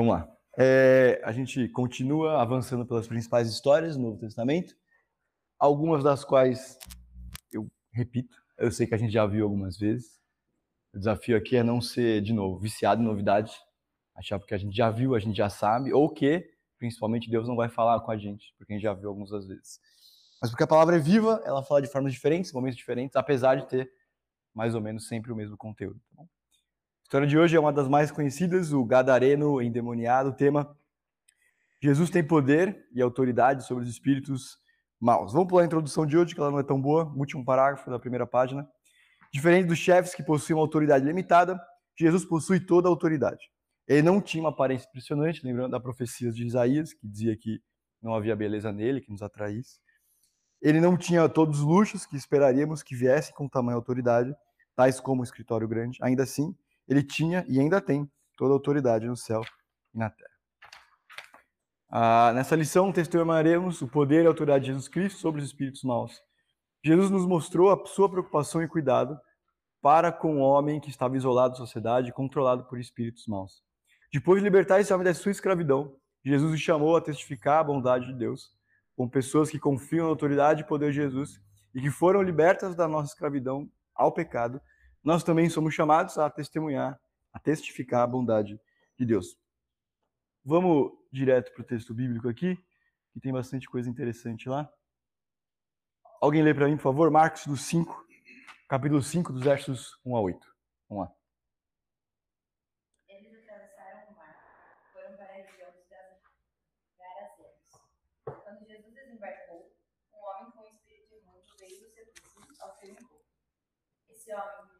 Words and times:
Vamos 0.00 0.14
lá. 0.14 0.34
É, 0.56 1.20
a 1.22 1.30
gente 1.30 1.68
continua 1.68 2.40
avançando 2.40 2.86
pelas 2.86 3.06
principais 3.06 3.50
histórias 3.50 3.98
do 3.98 4.02
Novo 4.02 4.18
Testamento, 4.18 4.74
algumas 5.58 6.02
das 6.02 6.24
quais 6.24 6.78
eu 7.52 7.70
repito, 7.92 8.34
eu 8.56 8.72
sei 8.72 8.86
que 8.86 8.94
a 8.94 8.96
gente 8.96 9.12
já 9.12 9.26
viu 9.26 9.44
algumas 9.44 9.76
vezes. 9.76 10.18
O 10.94 10.98
desafio 10.98 11.36
aqui 11.36 11.54
é 11.54 11.62
não 11.62 11.82
ser, 11.82 12.22
de 12.22 12.32
novo, 12.32 12.58
viciado 12.58 13.02
em 13.02 13.04
novidade, 13.04 13.52
achar 14.16 14.38
porque 14.38 14.54
a 14.54 14.58
gente 14.58 14.74
já 14.74 14.90
viu, 14.90 15.14
a 15.14 15.18
gente 15.18 15.36
já 15.36 15.50
sabe, 15.50 15.92
ou 15.92 16.08
que, 16.08 16.48
principalmente, 16.78 17.30
Deus 17.30 17.46
não 17.46 17.54
vai 17.54 17.68
falar 17.68 18.00
com 18.00 18.10
a 18.10 18.16
gente, 18.16 18.54
porque 18.56 18.72
a 18.72 18.76
gente 18.76 18.84
já 18.84 18.94
viu 18.94 19.10
algumas 19.10 19.46
vezes. 19.46 19.78
Mas 20.40 20.50
porque 20.50 20.64
a 20.64 20.66
palavra 20.66 20.96
é 20.96 20.98
viva, 20.98 21.42
ela 21.44 21.62
fala 21.62 21.82
de 21.82 21.88
formas 21.88 22.14
diferentes, 22.14 22.54
momentos 22.54 22.78
diferentes, 22.78 23.16
apesar 23.16 23.56
de 23.56 23.68
ter 23.68 23.92
mais 24.54 24.74
ou 24.74 24.80
menos 24.80 25.06
sempre 25.06 25.30
o 25.30 25.36
mesmo 25.36 25.58
conteúdo. 25.58 26.00
Tá 26.16 26.22
a 26.22 26.39
história 27.10 27.26
de 27.26 27.36
hoje 27.36 27.56
é 27.56 27.58
uma 27.58 27.72
das 27.72 27.88
mais 27.88 28.12
conhecidas, 28.12 28.72
o 28.72 28.84
Gadareno 28.84 29.60
endemoniado, 29.60 30.32
tema 30.32 30.78
Jesus 31.82 32.08
tem 32.08 32.24
poder 32.24 32.86
e 32.94 33.02
autoridade 33.02 33.66
sobre 33.66 33.82
os 33.82 33.90
espíritos 33.90 34.60
maus. 35.00 35.32
Vamos 35.32 35.48
pular 35.48 35.62
a 35.62 35.66
introdução 35.66 36.06
de 36.06 36.16
hoje, 36.16 36.36
que 36.36 36.40
ela 36.40 36.52
não 36.52 36.60
é 36.60 36.62
tão 36.62 36.80
boa, 36.80 37.12
último 37.16 37.44
parágrafo 37.44 37.90
da 37.90 37.98
primeira 37.98 38.28
página. 38.28 38.64
Diferente 39.34 39.66
dos 39.66 39.78
chefes 39.78 40.14
que 40.14 40.22
possuem 40.22 40.56
uma 40.56 40.62
autoridade 40.62 41.04
limitada, 41.04 41.60
Jesus 41.98 42.24
possui 42.24 42.60
toda 42.60 42.86
a 42.86 42.90
autoridade. 42.92 43.50
Ele 43.88 44.02
não 44.02 44.20
tinha 44.20 44.44
uma 44.44 44.50
aparência 44.50 44.86
impressionante, 44.86 45.44
lembrando 45.44 45.72
da 45.72 45.80
profecia 45.80 46.30
de 46.30 46.46
Isaías, 46.46 46.92
que 46.92 47.08
dizia 47.08 47.36
que 47.36 47.60
não 48.00 48.14
havia 48.14 48.36
beleza 48.36 48.70
nele 48.70 49.00
que 49.00 49.10
nos 49.10 49.20
atraísse. 49.20 49.80
Ele 50.62 50.80
não 50.80 50.96
tinha 50.96 51.28
todos 51.28 51.58
os 51.58 51.66
luxos 51.66 52.06
que 52.06 52.14
esperaríamos 52.14 52.84
que 52.84 52.94
viessem 52.94 53.34
com 53.34 53.48
tamanha 53.48 53.74
autoridade, 53.74 54.32
tais 54.76 55.00
como 55.00 55.22
o 55.22 55.24
escritório 55.24 55.66
grande. 55.66 55.98
Ainda 56.02 56.22
assim, 56.22 56.54
ele 56.90 57.04
tinha 57.04 57.44
e 57.48 57.60
ainda 57.60 57.80
tem 57.80 58.10
toda 58.36 58.52
a 58.52 58.56
autoridade 58.56 59.06
no 59.06 59.16
céu 59.16 59.42
e 59.94 59.98
na 59.98 60.10
terra. 60.10 60.30
Ah, 61.88 62.32
nessa 62.34 62.56
lição, 62.56 62.92
testemunharemos 62.92 63.80
o 63.80 63.88
poder 63.88 64.24
e 64.24 64.26
a 64.26 64.28
autoridade 64.28 64.64
de 64.64 64.70
Jesus 64.72 64.88
Cristo 64.88 65.20
sobre 65.20 65.40
os 65.40 65.46
espíritos 65.46 65.84
maus. 65.84 66.20
Jesus 66.84 67.10
nos 67.10 67.24
mostrou 67.24 67.70
a 67.70 67.86
sua 67.86 68.10
preocupação 68.10 68.62
e 68.62 68.68
cuidado 68.68 69.18
para 69.80 70.10
com 70.10 70.38
o 70.38 70.40
homem 70.40 70.80
que 70.80 70.90
estava 70.90 71.16
isolado 71.16 71.52
da 71.52 71.58
sociedade 71.58 72.12
controlado 72.12 72.64
por 72.64 72.78
espíritos 72.78 73.26
maus. 73.26 73.62
Depois 74.12 74.40
de 74.40 74.44
libertar 74.44 74.80
esse 74.80 74.92
homem 74.92 75.04
da 75.04 75.14
sua 75.14 75.30
escravidão, 75.30 75.96
Jesus 76.24 76.52
o 76.52 76.58
chamou 76.58 76.96
a 76.96 77.00
testificar 77.00 77.60
a 77.60 77.64
bondade 77.64 78.06
de 78.06 78.14
Deus 78.14 78.50
com 78.96 79.08
pessoas 79.08 79.48
que 79.48 79.58
confiam 79.58 80.04
na 80.04 80.10
autoridade 80.10 80.62
e 80.62 80.66
poder 80.66 80.90
de 80.90 80.96
Jesus 80.96 81.40
e 81.72 81.80
que 81.80 81.90
foram 81.90 82.20
libertas 82.20 82.74
da 82.74 82.88
nossa 82.88 83.12
escravidão 83.12 83.70
ao 83.94 84.12
pecado, 84.12 84.60
nós 85.02 85.24
também 85.24 85.48
somos 85.48 85.74
chamados 85.74 86.18
a 86.18 86.28
testemunhar, 86.28 87.00
a 87.32 87.38
testificar 87.38 88.02
a 88.02 88.06
bondade 88.06 88.60
de 88.98 89.06
Deus. 89.06 89.38
Vamos 90.44 90.92
direto 91.12 91.52
para 91.52 91.62
o 91.62 91.66
texto 91.66 91.94
bíblico 91.94 92.28
aqui, 92.28 92.56
que 93.12 93.20
tem 93.20 93.32
bastante 93.32 93.68
coisa 93.68 93.88
interessante 93.88 94.48
lá. 94.48 94.70
Alguém 96.20 96.42
lê 96.42 96.52
para 96.52 96.66
mim, 96.66 96.76
por 96.76 96.82
favor, 96.82 97.10
Marcos 97.10 97.46
do 97.46 97.56
5, 97.56 98.06
capítulo 98.68 99.02
5, 99.02 99.32
dos 99.32 99.42
versos 99.42 99.98
1 100.04 100.16
a 100.16 100.20
8. 100.20 100.56
Vamos 100.88 101.08
lá. 101.08 101.14
Esse 114.20 114.34
homem 114.34 114.68
vivia 114.68 114.78
nos 114.78 114.78
sepulcros 114.78 114.79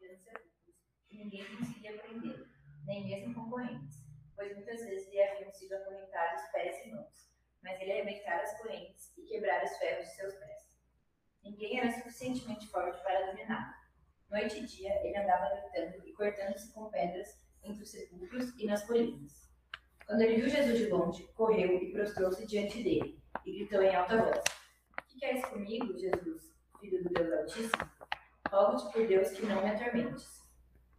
ninguém 1.23 1.45
conseguia 1.55 1.97
prendê-lo, 1.99 2.47
nem 2.85 3.05
mesmo 3.05 3.33
concorrentes, 3.35 4.03
pois 4.35 4.55
muitas 4.55 4.81
vezes 4.81 5.09
lhe 5.09 5.21
haviam 5.21 5.51
sido 5.51 5.73
acorrentados 5.73 6.43
pés 6.51 6.85
e 6.85 6.89
mãos, 6.89 7.31
mas 7.61 7.79
ele 7.79 7.91
arrebentara 7.91 8.43
as 8.43 8.57
correntes 8.59 9.15
e 9.17 9.21
quebrara 9.23 9.63
os 9.63 9.77
ferros 9.77 10.07
de 10.07 10.15
seus 10.15 10.33
pés. 10.35 10.61
Ninguém 11.43 11.79
era 11.79 11.91
suficientemente 11.91 12.67
forte 12.67 13.01
para 13.03 13.27
dominá-lo. 13.27 13.73
Noite 14.29 14.59
e 14.59 14.65
dia 14.65 15.05
ele 15.05 15.17
andava 15.17 15.55
gritando 15.55 16.07
e 16.07 16.13
cortando-se 16.13 16.71
com 16.73 16.89
pedras 16.89 17.41
entre 17.63 17.83
os 17.83 17.91
sepulcros 17.91 18.55
e 18.57 18.65
nas 18.65 18.85
colinas. 18.85 19.51
Quando 20.05 20.21
ele 20.21 20.41
viu 20.41 20.49
Jesus 20.49 20.77
de 20.77 20.87
longe, 20.87 21.27
correu 21.33 21.81
e 21.81 21.91
prostrou-se 21.91 22.45
diante 22.45 22.83
dele 22.83 23.21
e 23.45 23.59
gritou 23.59 23.81
em 23.81 23.95
alta 23.95 24.23
voz: 24.23 24.43
Que 25.07 25.19
queres 25.19 25.45
comigo, 25.45 25.97
Jesus, 25.97 26.53
filho 26.79 27.03
do 27.03 27.09
Deus 27.09 27.33
Altíssimo? 27.33 27.91
Rogo-te 28.49 28.91
por 28.91 29.07
Deus 29.07 29.29
que 29.31 29.45
não 29.45 29.61
me 29.61 29.69
atormentes. 29.69 30.40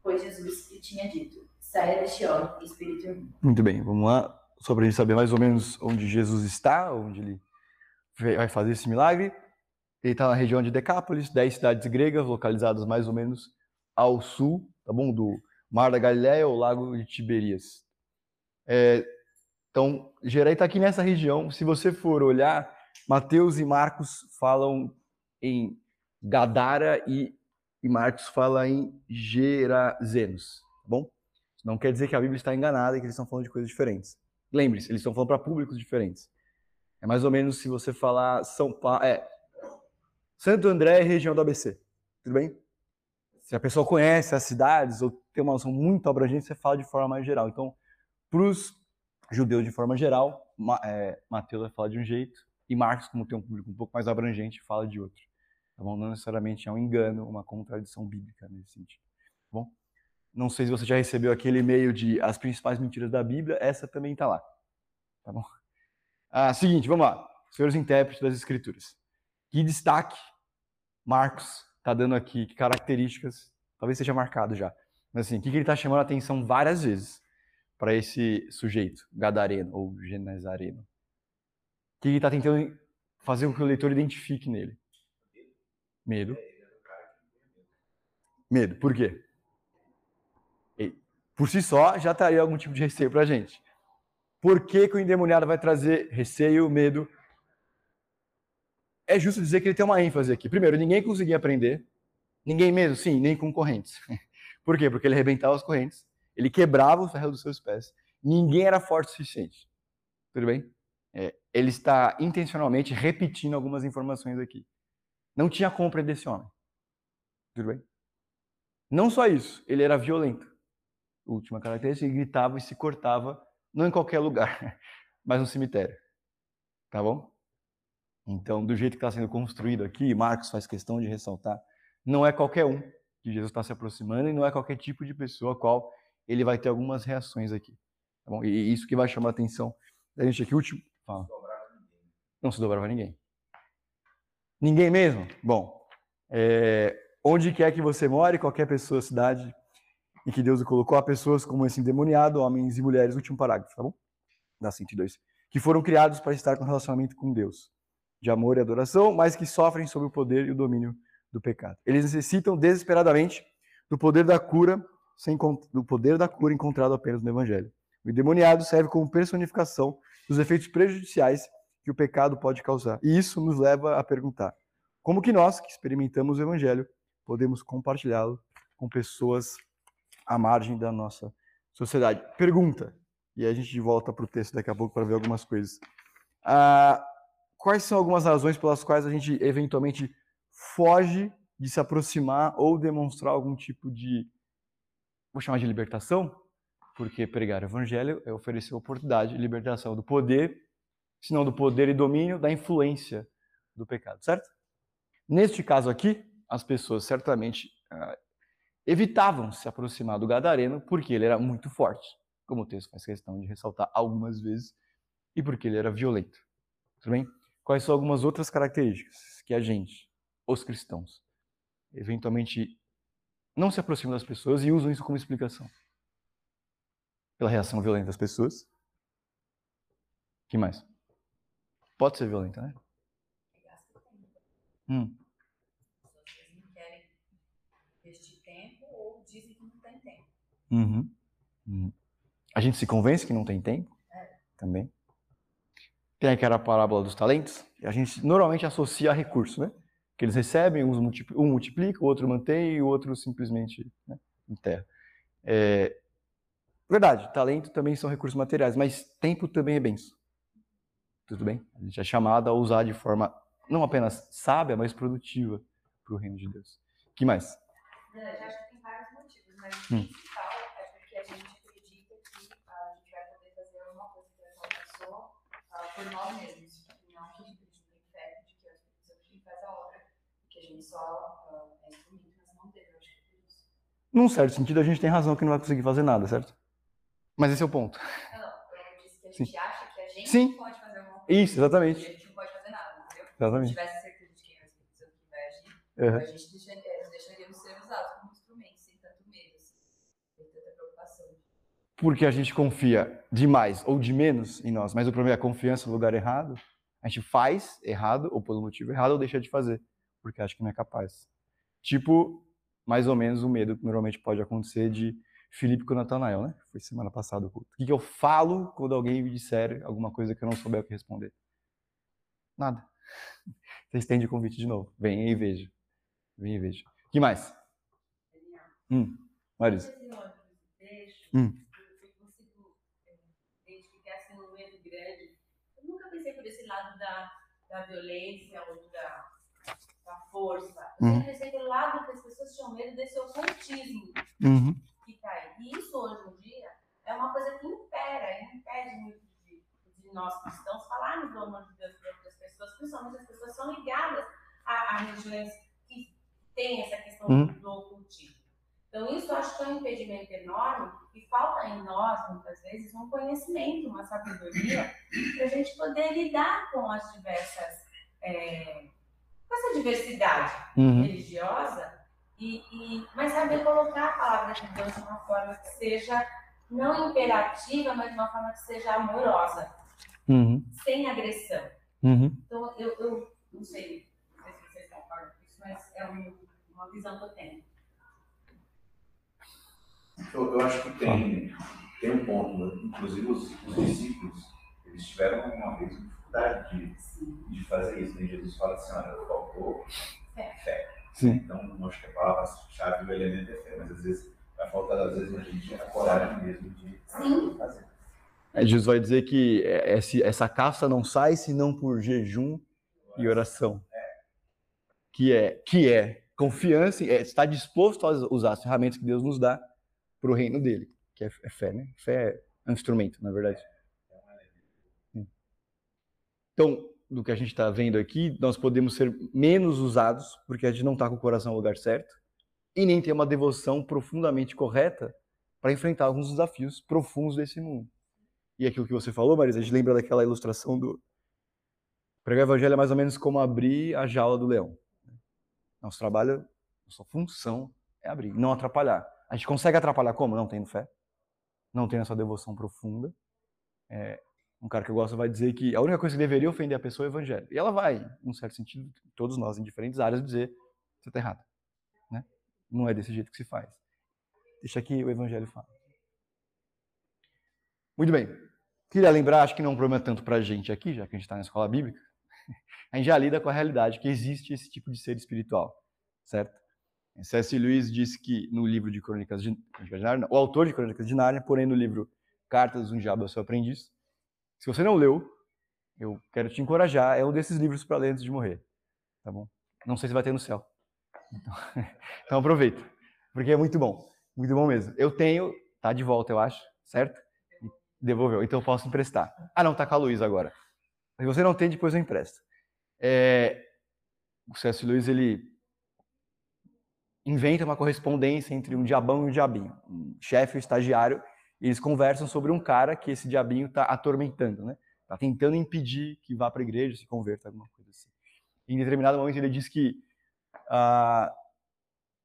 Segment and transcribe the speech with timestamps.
[0.02, 3.34] Pois Jesus lhe tinha dito: Saia deste homem, espírito imundo.
[3.40, 4.38] Muito bem, vamos lá.
[4.58, 7.40] Só para a gente saber mais ou menos onde Jesus está, onde ele
[8.36, 9.32] vai fazer esse milagre.
[10.02, 13.50] Ele está na região de Decápolis, dez cidades gregas, localizadas mais ou menos
[13.94, 15.12] ao sul, tá bom?
[15.12, 15.40] Do
[15.70, 17.84] Mar da Galileia ou Lago de Tiberias.
[18.66, 19.04] É,
[19.70, 21.50] então, Gerai está aqui nessa região.
[21.50, 22.70] Se você for olhar,
[23.08, 24.94] Mateus e Marcos falam
[25.40, 25.78] em
[26.22, 27.34] Gadara e
[27.82, 31.10] e Marcos fala em Gerazenos, tá bom?
[31.64, 33.68] Não quer dizer que a Bíblia está enganada e que eles estão falando de coisas
[33.68, 34.16] diferentes.
[34.52, 36.30] Lembre-se, eles estão falando para públicos diferentes.
[37.00, 39.28] É mais ou menos se você falar São Paulo, é
[40.36, 41.78] Santo André é região do ABC,
[42.22, 42.56] tudo bem?
[43.40, 46.84] Se a pessoa conhece as cidades ou tem uma noção muito abrangente, você fala de
[46.84, 47.48] forma mais geral.
[47.48, 47.74] Então,
[48.30, 48.76] para os
[49.30, 50.54] judeus de forma geral,
[50.84, 53.92] é, Mateus vai falar de um jeito e Marcos, como tem um público um pouco
[53.92, 55.22] mais abrangente, fala de outro.
[55.76, 55.96] Bom?
[55.96, 59.02] Não necessariamente é um engano, uma contradição bíblica nesse sentido.
[59.50, 59.70] Bom?
[60.32, 63.86] Não sei se você já recebeu aquele e-mail de as principais mentiras da Bíblia, essa
[63.86, 64.42] também está lá.
[65.22, 65.44] Tá bom?
[66.30, 67.28] Ah, seguinte, vamos lá.
[67.50, 68.96] Senhores intérpretes das Escrituras.
[69.50, 70.16] Que destaque
[71.04, 74.72] Marcos está dando aqui, que características, talvez seja marcado já.
[75.12, 77.22] Mas assim, o que, que ele está chamando a atenção várias vezes
[77.76, 80.80] para esse sujeito, Gadareno ou Genezareno?
[80.80, 80.86] O
[82.00, 82.78] que ele está tentando
[83.18, 84.78] fazer com que o leitor identifique nele?
[86.04, 86.36] Medo.
[88.50, 88.76] Medo.
[88.76, 89.22] Por quê?
[91.34, 93.60] Por si só, já estaria algum tipo de receio para a gente.
[94.40, 97.08] Por que, que o endemoniado vai trazer receio, medo?
[99.06, 100.48] É justo dizer que ele tem uma ênfase aqui.
[100.48, 101.84] Primeiro, ninguém conseguia aprender.
[102.44, 104.00] Ninguém mesmo, sim, nem com correntes.
[104.64, 104.90] Por quê?
[104.90, 106.06] Porque ele arrebentava as correntes,
[106.36, 107.92] ele quebrava o ferro dos seus pés.
[108.22, 109.68] Ninguém era forte o suficiente.
[110.32, 110.72] Tudo bem?
[111.12, 114.64] É, ele está intencionalmente repetindo algumas informações aqui.
[115.36, 116.46] Não tinha compra desse homem.
[117.54, 117.82] Tudo bem?
[118.90, 120.46] Não só isso, ele era violento.
[121.24, 123.42] Última característica, ele gritava e se cortava,
[123.72, 124.78] não em qualquer lugar,
[125.24, 125.96] mas no cemitério.
[126.90, 127.32] Tá bom?
[128.26, 131.60] Então, do jeito que está sendo construído aqui, Marcos faz questão de ressaltar,
[132.04, 132.80] não é qualquer um
[133.22, 135.90] que Jesus está se aproximando e não é qualquer tipo de pessoa a qual
[136.26, 137.72] ele vai ter algumas reações aqui.
[138.24, 138.44] Tá bom?
[138.44, 139.74] E isso que vai chamar a atenção
[140.16, 140.54] da gente aqui.
[140.54, 140.80] Último.
[141.06, 141.26] Fala.
[142.42, 143.16] Não se dobrava ninguém.
[144.62, 145.26] Ninguém mesmo?
[145.42, 145.76] Bom,
[146.30, 149.52] é, onde quer que você more, qualquer pessoa, cidade,
[150.24, 153.74] e que Deus o colocou, há pessoas como esse endemoniado, homens e mulheres, último parágrafo,
[153.74, 153.92] tá bom?
[154.60, 155.18] da 102,
[155.50, 157.72] que foram criados para estar com relacionamento com Deus,
[158.20, 160.94] de amor e adoração, mas que sofrem sob o poder e o domínio
[161.32, 161.76] do pecado.
[161.84, 163.44] Eles necessitam desesperadamente
[163.90, 164.80] do poder da cura,
[165.16, 165.36] sem,
[165.72, 167.72] do poder da cura encontrado apenas no Evangelho.
[168.04, 169.98] O endemoniado serve como personificação
[170.28, 171.48] dos efeitos prejudiciais
[171.82, 172.98] que o pecado pode causar.
[173.02, 174.54] E isso nos leva a perguntar:
[175.02, 176.86] como que nós, que experimentamos o Evangelho,
[177.24, 178.40] podemos compartilhá-lo
[178.76, 179.56] com pessoas
[180.26, 181.32] à margem da nossa
[181.72, 182.22] sociedade?
[182.36, 182.94] Pergunta.
[183.36, 185.80] E a gente volta para o texto daqui a pouco para ver algumas coisas.
[186.44, 187.02] Ah,
[187.56, 190.14] quais são algumas razões pelas quais a gente eventualmente
[190.50, 194.28] foge de se aproximar ou demonstrar algum tipo de,
[195.32, 196.34] vou chamar de libertação?
[196.96, 200.60] Porque pregar o evangelho é oferecer oportunidade de libertação do poder,
[201.22, 203.26] se não do poder e domínio, da influência
[203.74, 204.50] do pecado, certo?
[205.28, 208.18] Neste caso aqui, as pessoas certamente uh,
[208.84, 212.06] evitavam se aproximar do gadareno porque ele era muito forte,
[212.44, 214.74] como o texto faz questão de ressaltar algumas vezes,
[215.34, 216.38] e porque ele era violento.
[217.00, 217.26] Tudo bem?
[217.62, 220.10] Quais são algumas outras características que a gente,
[220.46, 221.22] os cristãos,
[221.94, 222.78] eventualmente
[223.56, 225.70] não se aproximam das pessoas e usam isso como explicação?
[227.38, 228.68] Pela reação violenta das pessoas.
[230.48, 230.91] que mais?
[232.02, 232.74] Pode ser violenta, né?
[234.88, 235.14] Hum.
[240.68, 241.10] Uhum.
[241.64, 241.92] Uhum.
[242.56, 244.34] A gente se convence que não tem tempo é.
[244.56, 244.92] também.
[246.18, 249.70] Tem aquela parábola dos talentos, a gente normalmente associa a recurso, né?
[250.18, 254.18] Que eles recebem, um multiplica, o outro mantém e o outro simplesmente né,
[254.48, 254.84] enterra.
[255.44, 255.96] É,
[256.90, 260.20] verdade, talento também são recursos materiais, mas tempo também é benção.
[261.32, 261.66] Tudo bem?
[261.74, 263.34] A gente é chamado a usar de forma
[263.66, 265.62] não apenas sábia, mas produtiva
[266.04, 266.78] para o reino de Deus.
[267.16, 267.58] que mais?
[268.12, 270.08] Eu acho que tem vários motivos, mas hum.
[275.96, 277.82] por nós mesmos, não que a gente tem
[278.12, 280.00] fé de que pessoas que faz a obra,
[280.50, 282.88] que a gente só uh, é instrumento nas mãos dele.
[282.92, 283.66] Eu acho que é por isso.
[284.12, 286.54] Num certo sentido, a gente tem razão que não vai conseguir fazer nada, certo?
[287.36, 287.98] Mas esse é o ponto.
[288.32, 289.56] Não, eu disse que a gente Sim.
[289.56, 290.52] acha que a gente Sim.
[290.56, 290.81] pode fazer alguma coisa.
[291.28, 292.04] Isso, exatamente.
[292.04, 293.26] A gente não pode fazer nada, entendeu?
[293.40, 293.68] Exatamente.
[293.68, 296.16] Se tivesse certeza de quem é o Espírito que vai agir, uhum.
[296.16, 299.76] a gente deixaria, deixaríamos ser usados como instrumento, sem tanto medo, assim,
[300.36, 301.26] sem tanta preocupação
[302.02, 305.40] porque a gente confia demais ou de menos em nós, mas o problema é a
[305.40, 306.56] confiança no lugar errado.
[307.00, 309.80] A gente faz errado ou pelo motivo errado ou deixa de fazer,
[310.20, 311.28] porque acha que não é capaz.
[311.80, 312.44] Tipo,
[312.84, 315.14] mais ou menos o medo que normalmente pode acontecer de
[315.52, 316.54] Filipe com Natanael, né?
[316.70, 317.68] Foi semana passada o culto.
[317.72, 320.80] O que, que eu falo quando alguém me disser alguma coisa que eu não souber
[320.80, 321.32] o que responder?
[322.56, 322.84] Nada.
[323.90, 324.92] Você estende o convite de novo.
[324.98, 325.70] Venha e veja.
[326.38, 326.84] Venha e veja.
[327.06, 327.54] O que mais?
[328.90, 329.16] Hum,
[329.58, 329.94] Marisa.
[331.34, 331.62] Hum.
[337.02, 337.32] da,
[337.68, 339.28] da violência ou da,
[340.04, 340.94] da força.
[341.00, 341.22] Eu uhum.
[341.22, 344.12] sempre pelo lado que as pessoas tinham medo desse ocultismo
[344.42, 344.74] uhum.
[345.04, 345.54] que está aí.
[345.58, 346.70] E isso, hoje em dia,
[347.06, 349.62] é uma coisa que impera, impede muito de,
[349.96, 353.72] de nós cristãos falarmos do amor de Deus para outras pessoas, principalmente as pessoas são
[353.72, 354.24] ligadas
[354.64, 355.52] a, a religiões
[355.86, 356.14] que
[356.54, 357.46] têm essa questão uhum.
[357.46, 358.42] do ocultismo.
[358.88, 362.94] Então, isso eu acho que é um impedimento enorme e falta em nós, muitas vezes,
[362.94, 364.94] um conhecimento, uma sabedoria,
[365.36, 367.90] para a gente poder lidar com as diversas.
[368.20, 368.86] É,
[369.48, 371.02] com essa diversidade uhum.
[371.02, 372.02] religiosa,
[372.38, 376.26] e, e, mas saber colocar a palavra de Deus de uma forma que seja
[376.70, 379.70] não imperativa, mas de uma forma que seja amorosa,
[380.28, 380.64] uhum.
[380.84, 381.62] sem agressão.
[382.02, 382.36] Uhum.
[382.46, 386.34] Então, eu, eu não sei, não sei se vocês concordam com isso, mas é um,
[386.74, 387.62] uma visão que eu tenho.
[390.34, 391.54] Eu, eu acho que tem,
[392.00, 392.82] tem um ponto, né?
[392.84, 394.44] inclusive os, os, discípulos,
[394.86, 395.90] eles tiveram uma vez
[396.32, 396.94] dificuldade de,
[397.50, 398.14] de fazer isso.
[398.14, 398.26] Né?
[398.26, 399.86] Jesus fala assim, olha, faltou
[400.34, 400.56] fé.
[400.64, 400.88] fé.
[401.14, 401.30] Sim.
[401.32, 405.14] Então, acho que a palavra-chave do elemento é fé, mas às vezes vai faltar, às
[405.14, 407.56] vezes, a gente a coragem mesmo de Sim.
[407.58, 407.91] fazer.
[408.54, 412.60] É, Jesus vai dizer que essa caça não sai senão por jejum
[413.16, 413.82] e oração.
[415.10, 419.38] Que é, que é confiança, é estar disposto a usar as ferramentas que Deus nos
[419.38, 419.60] dá
[420.20, 421.86] para o reino dele, que é, é, fé, né?
[421.96, 423.60] Fé é um instrumento, na verdade.
[426.54, 430.72] Então, do que a gente está vendo aqui, nós podemos ser menos usados porque a
[430.72, 432.14] gente não está com o coração no lugar certo
[432.74, 435.14] e nem ter uma devoção profundamente correta
[435.60, 437.88] para enfrentar alguns desafios profundos desse mundo.
[438.62, 441.02] E aquilo que você falou, Marisa, a gente lembra daquela ilustração do
[442.22, 444.78] pregar o evangelho é mais ou menos como abrir a jaula do leão.
[445.80, 446.48] Nosso trabalho,
[446.84, 449.04] nossa função é abrir, não atrapalhar.
[449.28, 450.36] A gente consegue atrapalhar como?
[450.36, 450.88] Não tendo fé,
[451.74, 453.12] não tendo essa devoção profunda.
[453.90, 454.22] É,
[454.60, 456.80] um cara que eu gosto vai dizer que a única coisa que deveria ofender a
[456.80, 457.48] pessoa é o evangelho.
[457.50, 460.52] E ela vai, num certo sentido, todos nós em diferentes áreas, dizer
[461.00, 461.42] você está errado.
[462.12, 462.24] Né?
[462.70, 463.68] Não é desse jeito que se faz.
[464.60, 465.66] Deixa aqui o evangelho fala.
[467.98, 468.51] Muito bem.
[468.92, 471.16] Queria lembrar, acho que não é um problema tanto para a gente aqui, já que
[471.16, 471.98] a gente está na escola bíblica,
[472.92, 475.74] a gente já lida com a realidade que existe esse tipo de ser espiritual,
[476.26, 476.54] certo?
[477.22, 477.58] C.S.
[477.58, 479.56] Lewis disse que no livro de Crônicas de,
[479.98, 482.06] Nárnia, o autor de Crônicas de Nárnia, porém no livro
[482.50, 483.90] Cartas de um Diabo ao Seu Aprendiz,
[484.58, 485.26] se você não leu,
[485.98, 488.62] eu quero te encorajar, é um desses livros para ler antes de morrer,
[489.24, 489.48] tá bom?
[489.86, 490.62] Não sei se vai ter no céu.
[491.32, 491.54] Então,
[492.26, 492.82] então aproveita,
[493.32, 494.06] porque é muito bom,
[494.36, 494.92] muito bom mesmo.
[494.98, 497.18] Eu tenho, tá de volta, eu acho, certo?
[498.02, 499.32] Devolveu, então eu posso emprestar.
[499.54, 500.52] Ah, não, tá com a Luísa agora.
[501.20, 502.40] Se você não tem, depois eu empresto.
[502.98, 503.64] É,
[504.48, 504.84] o C.S.
[504.84, 505.40] Lewis, ele
[507.24, 509.76] inventa uma correspondência entre um diabão e um diabinho.
[509.88, 511.22] Um chefe e um estagiário,
[511.60, 514.76] eles conversam sobre um cara que esse diabinho está atormentando, né?
[515.02, 518.08] Está tentando impedir que vá para a igreja, se converta, alguma coisa assim.
[518.66, 519.94] Em determinado momento ele diz que
[520.68, 521.32] ah,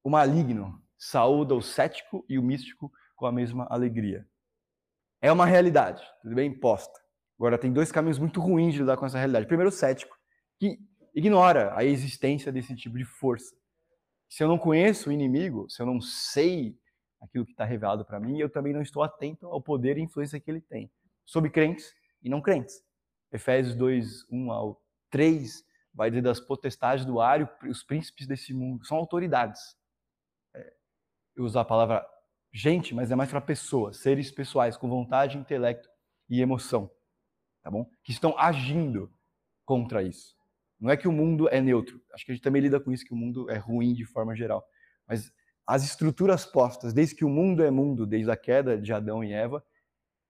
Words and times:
o 0.02 0.10
maligno 0.10 0.82
saúda 0.96 1.54
o 1.54 1.62
cético 1.62 2.24
e 2.28 2.38
o 2.38 2.42
místico 2.42 2.90
com 3.14 3.26
a 3.26 3.32
mesma 3.32 3.66
alegria. 3.70 4.26
É 5.20 5.32
uma 5.32 5.46
realidade, 5.46 6.02
tudo 6.22 6.34
bem? 6.34 6.50
Imposta. 6.50 6.98
Agora, 7.38 7.58
tem 7.58 7.72
dois 7.72 7.90
caminhos 7.92 8.18
muito 8.18 8.40
ruins 8.40 8.74
de 8.74 8.80
lidar 8.80 8.96
com 8.96 9.06
essa 9.06 9.18
realidade. 9.18 9.46
Primeiro, 9.46 9.68
o 9.68 9.72
cético, 9.72 10.16
que 10.58 10.78
ignora 11.14 11.72
a 11.76 11.84
existência 11.84 12.52
desse 12.52 12.74
tipo 12.74 12.96
de 12.96 13.04
força. 13.04 13.54
Se 14.28 14.42
eu 14.42 14.48
não 14.48 14.58
conheço 14.58 15.08
o 15.08 15.12
inimigo, 15.12 15.68
se 15.68 15.80
eu 15.80 15.86
não 15.86 16.00
sei 16.00 16.76
aquilo 17.20 17.44
que 17.44 17.52
está 17.52 17.64
revelado 17.64 18.04
para 18.04 18.20
mim, 18.20 18.38
eu 18.38 18.48
também 18.50 18.72
não 18.72 18.82
estou 18.82 19.02
atento 19.02 19.46
ao 19.46 19.60
poder 19.60 19.98
e 19.98 20.02
influência 20.02 20.38
que 20.38 20.50
ele 20.50 20.60
tem 20.60 20.90
sobre 21.24 21.50
crentes 21.50 21.92
e 22.22 22.28
não 22.28 22.40
crentes. 22.40 22.82
Efésios 23.32 23.74
2, 23.74 24.26
1 24.30 24.50
ao 24.50 24.82
3 25.10 25.64
vai 25.92 26.10
dizer 26.10 26.22
das 26.22 26.40
potestades 26.40 27.04
do 27.04 27.20
ar 27.20 27.58
os 27.68 27.82
príncipes 27.82 28.26
desse 28.26 28.54
mundo. 28.54 28.84
São 28.86 28.96
autoridades. 28.96 29.60
É, 30.54 30.72
eu 31.36 31.44
uso 31.44 31.58
a 31.58 31.64
palavra 31.64 32.06
gente, 32.52 32.94
mas 32.94 33.10
é 33.10 33.16
mais 33.16 33.30
para 33.30 33.40
pessoas, 33.40 33.98
seres 33.98 34.30
pessoais, 34.30 34.76
com 34.76 34.88
vontade, 34.88 35.38
intelecto 35.38 35.88
e 36.28 36.40
emoção, 36.40 36.90
tá 37.62 37.70
bom? 37.70 37.88
Que 38.02 38.12
estão 38.12 38.38
agindo 38.38 39.12
contra 39.64 40.02
isso. 40.02 40.36
Não 40.80 40.90
é 40.90 40.96
que 40.96 41.08
o 41.08 41.12
mundo 41.12 41.48
é 41.48 41.60
neutro. 41.60 42.00
Acho 42.12 42.24
que 42.24 42.32
a 42.32 42.34
gente 42.34 42.44
também 42.44 42.62
lida 42.62 42.78
com 42.78 42.92
isso, 42.92 43.04
que 43.04 43.12
o 43.12 43.16
mundo 43.16 43.50
é 43.50 43.56
ruim 43.56 43.94
de 43.94 44.04
forma 44.04 44.34
geral. 44.34 44.64
Mas 45.06 45.32
as 45.66 45.84
estruturas 45.84 46.46
postas, 46.46 46.94
desde 46.94 47.14
que 47.14 47.24
o 47.24 47.28
mundo 47.28 47.62
é 47.62 47.70
mundo, 47.70 48.06
desde 48.06 48.30
a 48.30 48.36
queda 48.36 48.80
de 48.80 48.92
Adão 48.92 49.22
e 49.22 49.32
Eva, 49.32 49.62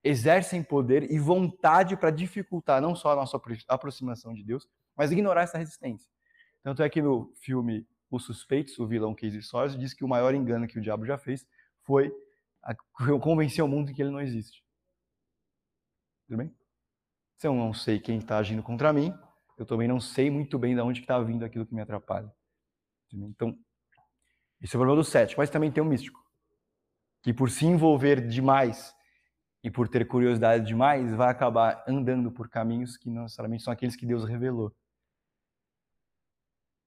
exercem 0.02 0.62
poder 0.62 1.10
e 1.10 1.18
vontade 1.18 1.96
para 1.96 2.10
dificultar 2.10 2.80
não 2.80 2.94
só 2.94 3.12
a 3.12 3.16
nossa 3.16 3.40
aproximação 3.68 4.32
de 4.34 4.42
Deus, 4.42 4.66
mas 4.96 5.12
ignorar 5.12 5.42
essa 5.42 5.58
resistência. 5.58 6.10
Tanto 6.62 6.82
é 6.82 6.88
que 6.88 7.02
no 7.02 7.32
filme 7.40 7.86
Os 8.10 8.24
Suspeitos, 8.24 8.78
o 8.78 8.86
vilão 8.86 9.14
Casey 9.14 9.42
Soares 9.42 9.78
diz 9.78 9.92
que 9.92 10.04
o 10.04 10.08
maior 10.08 10.34
engano 10.34 10.66
que 10.66 10.78
o 10.78 10.82
diabo 10.82 11.04
já 11.04 11.18
fez 11.18 11.46
foi 11.88 12.12
convencer 13.22 13.64
o 13.64 13.68
mundo 13.68 13.94
que 13.94 14.02
ele 14.02 14.10
não 14.10 14.20
existe. 14.20 14.62
Tudo 16.26 16.36
bem? 16.36 16.54
Se 17.38 17.46
eu 17.46 17.54
não 17.54 17.72
sei 17.72 17.98
quem 17.98 18.18
está 18.18 18.36
agindo 18.36 18.62
contra 18.62 18.92
mim, 18.92 19.14
eu 19.56 19.64
também 19.64 19.88
não 19.88 19.98
sei 19.98 20.30
muito 20.30 20.58
bem 20.58 20.74
de 20.74 20.80
onde 20.82 21.00
está 21.00 21.18
vindo 21.18 21.44
aquilo 21.44 21.64
que 21.64 21.74
me 21.74 21.80
atrapalha. 21.80 22.30
Então, 23.10 23.58
esse 24.60 24.76
é 24.76 24.78
o 24.78 24.80
problema 24.80 25.00
do 25.00 25.04
cético. 25.04 25.40
Mas 25.40 25.48
também 25.48 25.72
tem 25.72 25.82
um 25.82 25.86
místico, 25.86 26.22
que 27.22 27.32
por 27.32 27.50
se 27.50 27.64
envolver 27.64 28.28
demais 28.28 28.94
e 29.64 29.70
por 29.70 29.88
ter 29.88 30.06
curiosidade 30.06 30.66
demais, 30.66 31.14
vai 31.14 31.30
acabar 31.30 31.82
andando 31.88 32.30
por 32.30 32.50
caminhos 32.50 32.96
que 32.98 33.08
não 33.08 33.22
necessariamente 33.22 33.62
são 33.62 33.72
aqueles 33.72 33.96
que 33.96 34.06
Deus 34.06 34.24
revelou. 34.24 34.74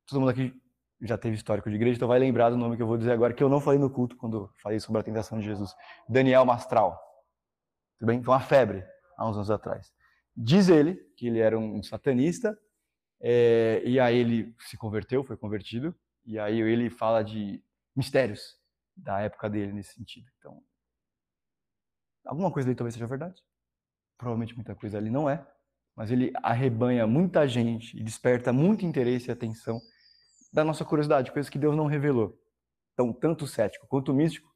Todo 0.06 0.20
mundo 0.20 0.30
aqui 0.30 0.61
já 1.02 1.18
teve 1.18 1.36
histórico 1.36 1.70
de 1.70 1.76
igreja, 1.76 1.96
então 1.96 2.08
vai 2.08 2.20
lembrar 2.20 2.50
do 2.50 2.58
nome 2.58 2.76
que 2.76 2.82
eu 2.82 2.88
vou 2.88 2.98
dizer 2.98 3.12
agora, 3.12 3.34
que 3.34 3.44
eu 3.44 3.50
não 3.50 3.60
falei 3.60 3.80
no 3.80 3.90
culto 3.90 4.16
quando 4.18 4.52
falei 4.62 4.80
sobre 4.80 5.02
a 5.02 5.04
tentação 5.04 5.40
de 5.40 5.46
Jesus. 5.46 5.76
Daniel 6.08 6.46
Mastral. 6.46 7.00
Tudo 7.98 8.08
bem? 8.08 8.24
Foi 8.24 8.34
uma 8.34 8.40
febre 8.40 8.84
há 9.18 9.28
uns 9.28 9.36
anos 9.36 9.50
atrás. 9.50 9.92
Diz 10.36 10.70
ele 10.70 10.96
que 11.18 11.28
ele 11.28 11.40
era 11.40 11.58
um 11.58 11.82
satanista, 11.82 12.58
é, 13.20 13.82
e 13.86 14.00
aí 14.00 14.18
ele 14.18 14.56
se 14.60 14.78
converteu, 14.78 15.24
foi 15.24 15.38
convertido, 15.38 15.96
e 16.26 16.40
aí 16.40 16.60
ele 16.60 16.90
fala 16.90 17.24
de 17.24 17.64
mistérios 17.96 18.58
da 18.96 19.20
época 19.20 19.50
dele 19.50 19.74
nesse 19.74 19.94
sentido. 19.94 20.28
Então, 20.38 20.62
alguma 22.26 22.52
coisa 22.52 22.70
ali 22.70 22.76
talvez 22.76 22.94
seja 22.94 23.08
verdade. 23.08 23.42
Provavelmente 24.18 24.56
muita 24.56 24.76
coisa 24.76 24.98
ali 24.98 25.10
não 25.10 25.30
é, 25.30 25.46
mas 25.96 26.12
ele 26.12 26.32
arrebanha 26.44 27.08
muita 27.08 27.48
gente 27.48 27.98
e 27.98 28.04
desperta 28.04 28.54
muito 28.54 28.86
interesse 28.86 29.30
e 29.30 29.32
atenção 29.32 29.82
da 30.52 30.64
nossa 30.64 30.84
curiosidade, 30.84 31.32
coisas 31.32 31.50
que 31.50 31.58
Deus 31.58 31.76
não 31.76 31.86
revelou. 31.86 32.38
Então, 32.94 33.14
tanto 33.14 33.46
o 33.46 33.48
cético 33.48 33.88
quanto 33.88 34.12
o 34.12 34.16
místico 34.16 34.52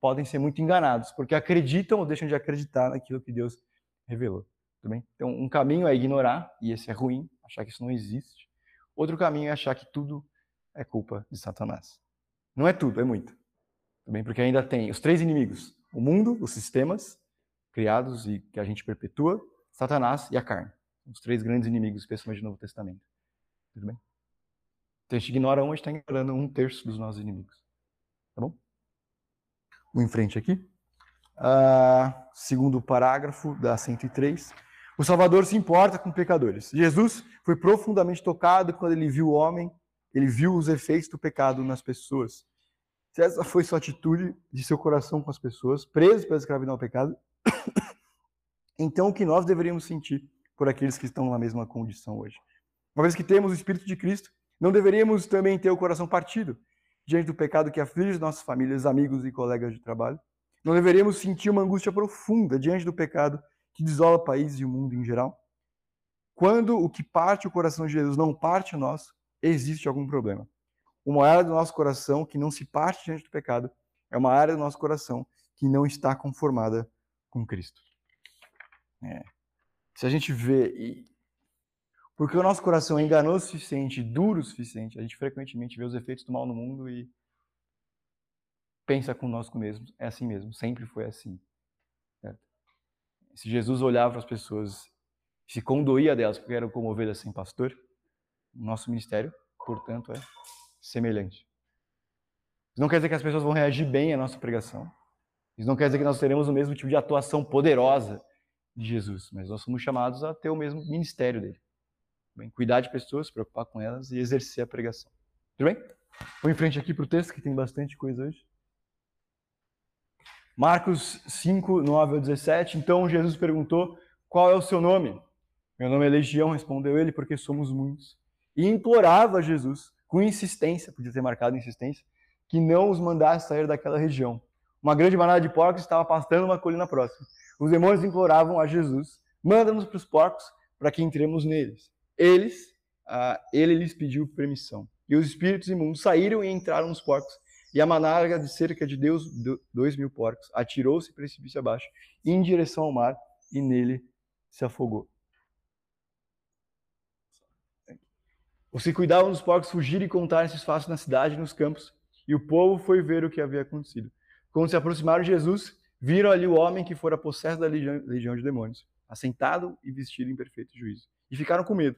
podem 0.00 0.24
ser 0.24 0.38
muito 0.38 0.60
enganados, 0.60 1.12
porque 1.12 1.34
acreditam 1.34 1.98
ou 1.98 2.06
deixam 2.06 2.28
de 2.28 2.34
acreditar 2.34 2.90
naquilo 2.90 3.20
que 3.20 3.32
Deus 3.32 3.58
revelou. 4.06 4.46
Também. 4.82 5.02
Então, 5.14 5.30
um 5.30 5.48
caminho 5.48 5.86
é 5.86 5.94
ignorar, 5.94 6.50
e 6.60 6.72
esse 6.72 6.90
é 6.90 6.92
ruim, 6.92 7.28
achar 7.42 7.64
que 7.64 7.70
isso 7.70 7.82
não 7.82 7.90
existe. 7.90 8.48
Outro 8.94 9.16
caminho 9.16 9.48
é 9.48 9.52
achar 9.52 9.74
que 9.74 9.86
tudo 9.92 10.26
é 10.74 10.84
culpa 10.84 11.26
de 11.30 11.38
Satanás. 11.38 11.98
Não 12.54 12.68
é 12.68 12.72
tudo, 12.72 13.00
é 13.00 13.04
muito. 13.04 13.36
Também 14.04 14.22
porque 14.22 14.42
ainda 14.42 14.62
tem 14.62 14.90
os 14.90 15.00
três 15.00 15.20
inimigos: 15.20 15.74
o 15.92 16.00
mundo, 16.00 16.36
os 16.40 16.50
sistemas 16.50 17.18
criados 17.72 18.26
e 18.26 18.40
que 18.40 18.60
a 18.60 18.64
gente 18.64 18.84
perpetua, 18.84 19.40
Satanás 19.72 20.30
e 20.30 20.36
a 20.36 20.42
carne. 20.42 20.70
Os 21.06 21.20
três 21.20 21.42
grandes 21.42 21.66
inimigos, 21.66 22.02
especialmente 22.02 22.42
no 22.42 22.50
Novo 22.50 22.60
Testamento. 22.60 23.00
Tudo 23.72 23.86
bem? 23.86 23.98
Então 25.06 25.16
a 25.16 25.20
gente 25.20 25.30
ignora 25.30 25.62
um, 25.62 25.72
a 25.72 25.76
gente 25.76 25.86
está 25.86 25.90
ignorando 25.90 26.34
um 26.34 26.48
terço 26.48 26.86
dos 26.86 26.98
nossos 26.98 27.20
inimigos. 27.20 27.54
Tá 28.34 28.40
bom? 28.40 28.54
Vamos 29.92 30.08
em 30.08 30.12
frente 30.12 30.38
aqui. 30.38 30.52
Uh, 31.36 32.12
segundo 32.32 32.80
parágrafo 32.80 33.54
da 33.56 33.76
103. 33.76 34.52
O 34.96 35.04
Salvador 35.04 35.44
se 35.44 35.56
importa 35.56 35.98
com 35.98 36.12
pecadores. 36.12 36.70
Jesus 36.72 37.24
foi 37.44 37.56
profundamente 37.56 38.22
tocado 38.22 38.72
quando 38.72 38.92
ele 38.92 39.08
viu 39.08 39.28
o 39.28 39.32
homem, 39.32 39.70
ele 40.12 40.26
viu 40.26 40.54
os 40.54 40.68
efeitos 40.68 41.08
do 41.08 41.18
pecado 41.18 41.64
nas 41.64 41.82
pessoas. 41.82 42.46
Se 43.12 43.22
essa 43.22 43.44
foi 43.44 43.64
sua 43.64 43.78
atitude 43.78 44.34
de 44.52 44.64
seu 44.64 44.78
coração 44.78 45.20
com 45.20 45.30
as 45.30 45.38
pessoas, 45.38 45.84
presos 45.84 46.24
pela 46.24 46.38
escravidão 46.38 46.74
ao 46.74 46.78
pecado, 46.78 47.16
então 48.78 49.08
o 49.08 49.12
que 49.12 49.24
nós 49.24 49.44
deveríamos 49.44 49.84
sentir 49.84 50.28
por 50.56 50.68
aqueles 50.68 50.96
que 50.96 51.06
estão 51.06 51.28
na 51.30 51.38
mesma 51.38 51.66
condição 51.66 52.18
hoje? 52.18 52.36
Uma 52.94 53.02
vez 53.02 53.14
que 53.14 53.24
temos 53.24 53.50
o 53.50 53.54
Espírito 53.54 53.86
de 53.86 53.96
Cristo, 53.96 54.30
não 54.60 54.72
deveríamos 54.72 55.26
também 55.26 55.58
ter 55.58 55.70
o 55.70 55.76
coração 55.76 56.06
partido 56.06 56.58
diante 57.06 57.26
do 57.26 57.34
pecado 57.34 57.70
que 57.70 57.80
aflige 57.80 58.18
nossas 58.18 58.42
famílias, 58.42 58.86
amigos 58.86 59.24
e 59.24 59.32
colegas 59.32 59.72
de 59.72 59.80
trabalho? 59.80 60.18
Não 60.64 60.74
deveríamos 60.74 61.18
sentir 61.18 61.50
uma 61.50 61.62
angústia 61.62 61.92
profunda 61.92 62.58
diante 62.58 62.84
do 62.84 62.92
pecado 62.92 63.42
que 63.74 63.84
desola 63.84 64.16
o 64.16 64.24
país 64.24 64.58
e 64.58 64.64
o 64.64 64.68
mundo 64.68 64.94
em 64.94 65.04
geral? 65.04 65.38
Quando 66.34 66.78
o 66.78 66.88
que 66.88 67.02
parte 67.02 67.46
o 67.46 67.50
coração 67.50 67.86
de 67.86 67.92
Jesus 67.92 68.16
não 68.16 68.34
parte 68.34 68.74
o 68.74 68.78
nosso, 68.78 69.14
existe 69.42 69.86
algum 69.86 70.06
problema. 70.06 70.48
Uma 71.04 71.28
área 71.28 71.44
do 71.44 71.50
nosso 71.50 71.74
coração 71.74 72.24
que 72.24 72.38
não 72.38 72.50
se 72.50 72.64
parte 72.64 73.04
diante 73.04 73.24
do 73.24 73.30
pecado 73.30 73.70
é 74.10 74.16
uma 74.16 74.32
área 74.32 74.54
do 74.54 74.60
nosso 74.60 74.78
coração 74.78 75.26
que 75.56 75.68
não 75.68 75.84
está 75.84 76.14
conformada 76.16 76.90
com 77.28 77.46
Cristo. 77.46 77.80
É. 79.02 79.22
Se 79.96 80.06
a 80.06 80.10
gente 80.10 80.32
vê 80.32 81.04
porque 82.16 82.36
o 82.36 82.42
nosso 82.42 82.62
coração 82.62 82.98
é 82.98 83.02
enganoso 83.02 83.46
o 83.46 83.48
suficiente, 83.48 84.02
duro 84.02 84.40
o 84.40 84.44
suficiente, 84.44 84.98
a 84.98 85.02
gente 85.02 85.16
frequentemente 85.16 85.76
vê 85.76 85.84
os 85.84 85.94
efeitos 85.94 86.24
do 86.24 86.32
mal 86.32 86.46
no 86.46 86.54
mundo 86.54 86.88
e 86.88 87.10
pensa 88.86 89.14
conosco 89.14 89.58
mesmo. 89.58 89.84
É 89.98 90.06
assim 90.06 90.26
mesmo, 90.26 90.52
sempre 90.52 90.86
foi 90.86 91.04
assim. 91.04 91.40
Certo? 92.20 92.40
Se 93.34 93.50
Jesus 93.50 93.82
olhava 93.82 94.12
para 94.12 94.20
as 94.20 94.24
pessoas, 94.24 94.88
se 95.48 95.60
condoía 95.60 96.14
delas 96.14 96.38
porque 96.38 96.54
eram 96.54 96.70
como 96.70 96.90
ovelhas 96.90 97.18
sem 97.18 97.32
pastor, 97.32 97.76
nosso 98.54 98.90
ministério, 98.90 99.32
portanto, 99.58 100.12
é 100.12 100.20
semelhante. 100.80 101.46
Isso 102.72 102.80
não 102.80 102.88
quer 102.88 102.96
dizer 102.96 103.08
que 103.08 103.14
as 103.14 103.22
pessoas 103.22 103.42
vão 103.42 103.52
reagir 103.52 103.88
bem 103.88 104.14
à 104.14 104.16
nossa 104.16 104.38
pregação. 104.38 104.90
Isso 105.58 105.66
não 105.66 105.76
quer 105.76 105.86
dizer 105.86 105.98
que 105.98 106.04
nós 106.04 106.18
teremos 106.18 106.48
o 106.48 106.52
mesmo 106.52 106.74
tipo 106.74 106.88
de 106.88 106.96
atuação 106.96 107.44
poderosa 107.44 108.24
de 108.76 108.86
Jesus, 108.86 109.30
mas 109.32 109.48
nós 109.48 109.62
somos 109.62 109.82
chamados 109.82 110.22
a 110.22 110.34
ter 110.34 110.50
o 110.50 110.56
mesmo 110.56 110.84
ministério 110.84 111.40
dele. 111.40 111.63
Bem, 112.36 112.50
cuidar 112.50 112.80
de 112.80 112.90
pessoas, 112.90 113.28
se 113.28 113.32
preocupar 113.32 113.64
com 113.64 113.80
elas 113.80 114.10
e 114.10 114.18
exercer 114.18 114.64
a 114.64 114.66
pregação. 114.66 115.10
Tudo 115.56 115.66
bem? 115.66 115.76
Vou 116.42 116.50
em 116.50 116.54
frente 116.54 116.78
aqui 116.78 116.92
para 116.92 117.04
o 117.04 117.08
texto, 117.08 117.32
que 117.32 117.40
tem 117.40 117.54
bastante 117.54 117.96
coisa 117.96 118.24
hoje. 118.24 118.44
Marcos 120.56 121.22
5, 121.28 121.82
9 121.82 122.14
ao 122.14 122.20
17. 122.20 122.76
Então 122.76 123.08
Jesus 123.08 123.36
perguntou: 123.36 123.96
Qual 124.28 124.50
é 124.50 124.54
o 124.54 124.62
seu 124.62 124.80
nome? 124.80 125.20
Meu 125.78 125.88
nome 125.88 126.06
é 126.06 126.08
Legião, 126.08 126.50
respondeu 126.50 126.98
ele, 126.98 127.12
porque 127.12 127.36
somos 127.36 127.70
muitos. 127.70 128.18
E 128.56 128.66
implorava 128.66 129.38
a 129.38 129.42
Jesus, 129.42 129.92
com 130.08 130.20
insistência, 130.20 130.92
podia 130.92 131.12
ter 131.12 131.22
marcado 131.22 131.56
insistência, 131.56 132.04
que 132.48 132.60
não 132.60 132.90
os 132.90 132.98
mandasse 132.98 133.48
sair 133.48 133.66
daquela 133.66 133.98
região. 133.98 134.42
Uma 134.82 134.96
grande 134.96 135.16
manada 135.16 135.40
de 135.40 135.48
porcos 135.48 135.82
estava 135.82 136.04
pastando 136.04 136.46
uma 136.46 136.58
colina 136.58 136.86
próxima. 136.86 137.26
Os 137.60 137.70
demônios 137.70 138.02
imploravam 138.02 138.58
a 138.58 138.66
Jesus: 138.66 139.20
Manda-nos 139.42 139.84
para 139.84 139.96
os 139.96 140.04
porcos, 140.04 140.44
para 140.80 140.90
que 140.90 141.02
entremos 141.02 141.44
neles. 141.44 141.93
Eles, 142.16 142.74
ah, 143.06 143.40
ele 143.52 143.74
lhes 143.74 143.94
pediu 143.94 144.26
permissão. 144.26 144.88
E 145.08 145.16
os 145.16 145.26
espíritos 145.26 145.68
imundos 145.68 146.00
saíram 146.00 146.42
e 146.42 146.48
entraram 146.48 146.88
nos 146.88 147.00
porcos. 147.00 147.32
E 147.74 147.80
a 147.80 147.86
manada 147.86 148.38
de 148.38 148.48
cerca 148.48 148.86
de 148.86 148.96
Deus, 148.96 149.24
dois 149.72 149.96
mil 149.96 150.08
porcos, 150.08 150.48
atirou-se 150.54 151.12
precipício 151.12 151.58
abaixo, 151.58 151.86
em 152.24 152.40
direção 152.40 152.84
ao 152.84 152.92
mar, 152.92 153.16
e 153.52 153.60
nele 153.60 154.02
se 154.48 154.64
afogou. 154.64 155.08
Os 158.70 158.82
que 158.82 158.92
cuidavam 158.92 159.30
dos 159.30 159.42
porcos 159.42 159.70
fugiram 159.70 160.04
e 160.04 160.08
contaram 160.08 160.46
esses 160.46 160.64
fatos 160.64 160.88
na 160.88 160.96
cidade 160.96 161.34
e 161.34 161.38
nos 161.38 161.52
campos, 161.52 161.92
e 162.26 162.34
o 162.34 162.46
povo 162.46 162.82
foi 162.82 163.02
ver 163.02 163.24
o 163.24 163.30
que 163.30 163.40
havia 163.40 163.62
acontecido. 163.62 164.10
Quando 164.52 164.70
se 164.70 164.76
aproximaram 164.76 165.22
de 165.22 165.30
Jesus, 165.30 165.76
viram 166.00 166.30
ali 166.30 166.46
o 166.46 166.54
homem 166.54 166.84
que 166.84 166.94
fora 166.94 167.18
possesso 167.18 167.58
da 167.58 167.66
legião, 167.66 168.02
legião 168.06 168.36
de 168.36 168.42
demônios, 168.42 168.86
assentado 169.08 169.76
e 169.82 169.90
vestido 169.90 170.30
em 170.30 170.36
perfeito 170.36 170.76
juízo, 170.76 171.08
e 171.30 171.36
ficaram 171.36 171.64
com 171.64 171.74
medo. 171.74 171.96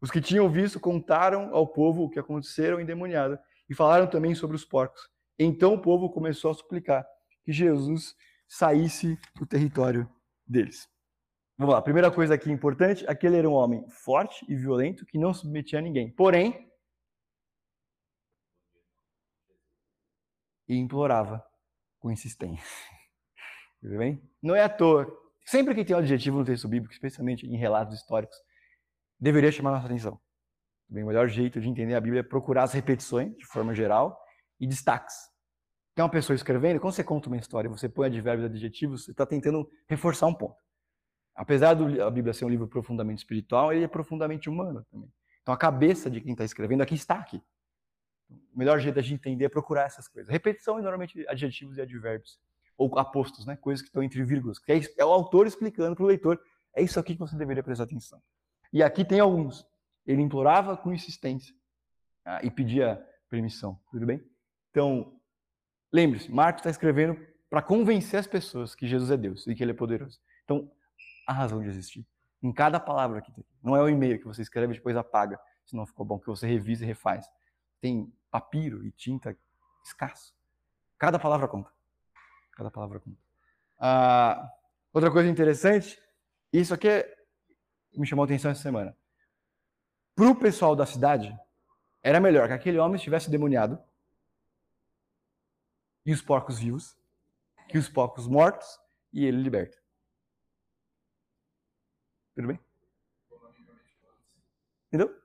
Os 0.00 0.10
que 0.10 0.20
tinham 0.20 0.48
visto 0.48 0.80
contaram 0.80 1.54
ao 1.54 1.66
povo 1.66 2.04
o 2.04 2.10
que 2.10 2.18
aconteceu 2.18 2.80
endemoniado 2.80 3.38
e 3.68 3.74
falaram 3.74 4.06
também 4.06 4.34
sobre 4.34 4.56
os 4.56 4.64
porcos. 4.64 5.08
Então 5.38 5.74
o 5.74 5.80
povo 5.80 6.10
começou 6.10 6.50
a 6.50 6.54
suplicar 6.54 7.06
que 7.44 7.52
Jesus 7.52 8.14
saísse 8.48 9.18
do 9.36 9.46
território 9.46 10.10
deles. 10.46 10.88
Vamos 11.56 11.74
lá, 11.74 11.82
primeira 11.82 12.10
coisa 12.10 12.34
aqui 12.34 12.50
importante: 12.50 13.06
aquele 13.06 13.36
era 13.36 13.48
um 13.48 13.52
homem 13.52 13.86
forte 13.90 14.44
e 14.48 14.56
violento 14.56 15.04
que 15.04 15.18
não 15.18 15.34
submetia 15.34 15.78
a 15.78 15.82
ninguém. 15.82 16.10
Porém, 16.10 16.70
e 20.66 20.76
implorava 20.76 21.44
com 21.98 22.10
insistência. 22.10 22.64
Tudo 23.82 23.98
bem? 23.98 24.22
Não 24.42 24.54
é 24.54 24.62
à 24.62 24.68
toa. 24.68 25.06
Sempre 25.44 25.74
que 25.74 25.84
tem 25.84 25.96
um 25.96 25.98
adjetivo 25.98 26.38
no 26.38 26.44
texto 26.44 26.68
bíblico, 26.68 26.94
especialmente 26.94 27.46
em 27.46 27.56
relatos 27.56 27.98
históricos, 27.98 28.36
deveria 29.20 29.52
chamar 29.52 29.72
nossa 29.72 29.86
atenção. 29.86 30.20
O 30.88 30.94
melhor 30.94 31.28
jeito 31.28 31.60
de 31.60 31.68
entender 31.68 31.94
a 31.94 32.00
Bíblia 32.00 32.20
é 32.20 32.22
procurar 32.22 32.64
as 32.64 32.72
repetições, 32.72 33.36
de 33.36 33.46
forma 33.46 33.74
geral, 33.74 34.18
e 34.58 34.66
destaques. 34.66 35.14
Tem 35.94 36.04
uma 36.04 36.10
pessoa 36.10 36.34
escrevendo, 36.34 36.80
quando 36.80 36.94
você 36.94 37.04
conta 37.04 37.28
uma 37.28 37.36
história, 37.36 37.68
você 37.68 37.88
põe 37.88 38.06
advérbios 38.06 38.50
e 38.50 38.54
adjetivos, 38.54 39.04
você 39.04 39.10
está 39.10 39.26
tentando 39.26 39.68
reforçar 39.88 40.26
um 40.26 40.34
ponto. 40.34 40.56
Apesar 41.34 41.74
da 41.74 42.10
Bíblia 42.10 42.34
ser 42.34 42.44
um 42.44 42.48
livro 42.48 42.66
profundamente 42.66 43.18
espiritual, 43.18 43.72
ele 43.72 43.84
é 43.84 43.88
profundamente 43.88 44.48
humano 44.48 44.84
também. 44.90 45.12
Então 45.42 45.54
a 45.54 45.56
cabeça 45.56 46.10
de 46.10 46.20
quem 46.20 46.32
está 46.32 46.44
escrevendo 46.44 46.82
aqui 46.82 46.94
está 46.94 47.14
aqui. 47.14 47.42
O 48.28 48.58
melhor 48.58 48.78
jeito 48.78 49.00
de 49.00 49.14
entender 49.14 49.44
é 49.44 49.48
procurar 49.48 49.86
essas 49.86 50.06
coisas. 50.06 50.30
Repetição 50.30 50.78
é 50.78 50.82
normalmente 50.82 51.26
adjetivos 51.28 51.76
e 51.78 51.80
advérbios. 51.80 52.38
Ou 52.76 52.98
apostos, 52.98 53.46
né? 53.46 53.56
coisas 53.56 53.82
que 53.82 53.88
estão 53.88 54.02
entre 54.02 54.22
vírgulas. 54.22 54.58
É, 54.68 54.80
é 54.98 55.04
o 55.04 55.08
autor 55.08 55.46
explicando 55.46 55.94
para 55.94 56.04
o 56.04 56.08
leitor. 56.08 56.40
É 56.74 56.82
isso 56.82 56.98
aqui 56.98 57.14
que 57.14 57.20
você 57.20 57.36
deveria 57.36 57.62
prestar 57.62 57.84
atenção. 57.84 58.22
E 58.72 58.82
aqui 58.82 59.04
tem 59.04 59.20
alguns. 59.20 59.66
Ele 60.06 60.22
implorava 60.22 60.76
com 60.76 60.92
insistência 60.92 61.54
ah, 62.24 62.40
e 62.42 62.50
pedia 62.50 63.04
permissão. 63.28 63.78
Tudo 63.90 64.06
bem? 64.06 64.22
Então, 64.70 65.18
lembre-se, 65.92 66.30
Marcos 66.30 66.60
está 66.60 66.70
escrevendo 66.70 67.18
para 67.48 67.62
convencer 67.62 68.20
as 68.20 68.26
pessoas 68.26 68.74
que 68.74 68.86
Jesus 68.86 69.10
é 69.10 69.16
Deus 69.16 69.46
e 69.46 69.54
que 69.54 69.62
Ele 69.62 69.72
é 69.72 69.74
poderoso. 69.74 70.20
Então, 70.44 70.70
a 71.26 71.32
razão 71.32 71.62
de 71.62 71.68
existir. 71.68 72.06
Em 72.42 72.52
cada 72.52 72.80
palavra 72.80 73.20
tem. 73.20 73.44
Não 73.62 73.76
é 73.76 73.82
o 73.82 73.88
e-mail 73.88 74.18
que 74.18 74.24
você 74.24 74.42
escreve 74.42 74.72
e 74.72 74.76
depois 74.76 74.96
apaga, 74.96 75.38
se 75.66 75.76
não 75.76 75.86
ficou 75.86 76.06
bom, 76.06 76.18
que 76.18 76.26
você 76.26 76.46
revisa 76.46 76.84
e 76.84 76.86
refaz. 76.86 77.26
Tem 77.80 78.12
papiro 78.30 78.84
e 78.86 78.90
tinta 78.90 79.36
escasso. 79.84 80.34
Cada 80.98 81.18
palavra 81.18 81.46
conta. 81.48 81.70
Cada 82.52 82.70
palavra 82.70 83.00
conta. 83.00 83.18
Ah, 83.78 84.50
outra 84.92 85.10
coisa 85.10 85.28
interessante, 85.28 86.00
isso 86.52 86.74
aqui 86.74 86.88
é, 86.88 87.19
me 87.94 88.06
chamou 88.06 88.22
a 88.22 88.26
atenção 88.26 88.50
essa 88.50 88.62
semana. 88.62 88.96
Para 90.14 90.28
o 90.28 90.34
pessoal 90.34 90.76
da 90.76 90.86
cidade, 90.86 91.36
era 92.02 92.20
melhor 92.20 92.48
que 92.48 92.54
aquele 92.54 92.78
homem 92.78 92.96
estivesse 92.96 93.30
demoniado 93.30 93.82
e 96.04 96.12
os 96.12 96.22
porcos 96.22 96.58
vivos, 96.58 96.96
que 97.68 97.78
os 97.78 97.88
porcos 97.88 98.26
mortos 98.26 98.78
e 99.12 99.24
ele 99.24 99.42
liberto. 99.42 99.78
Tudo 102.34 102.48
bem? 102.48 102.60
Entendeu? 104.88 105.20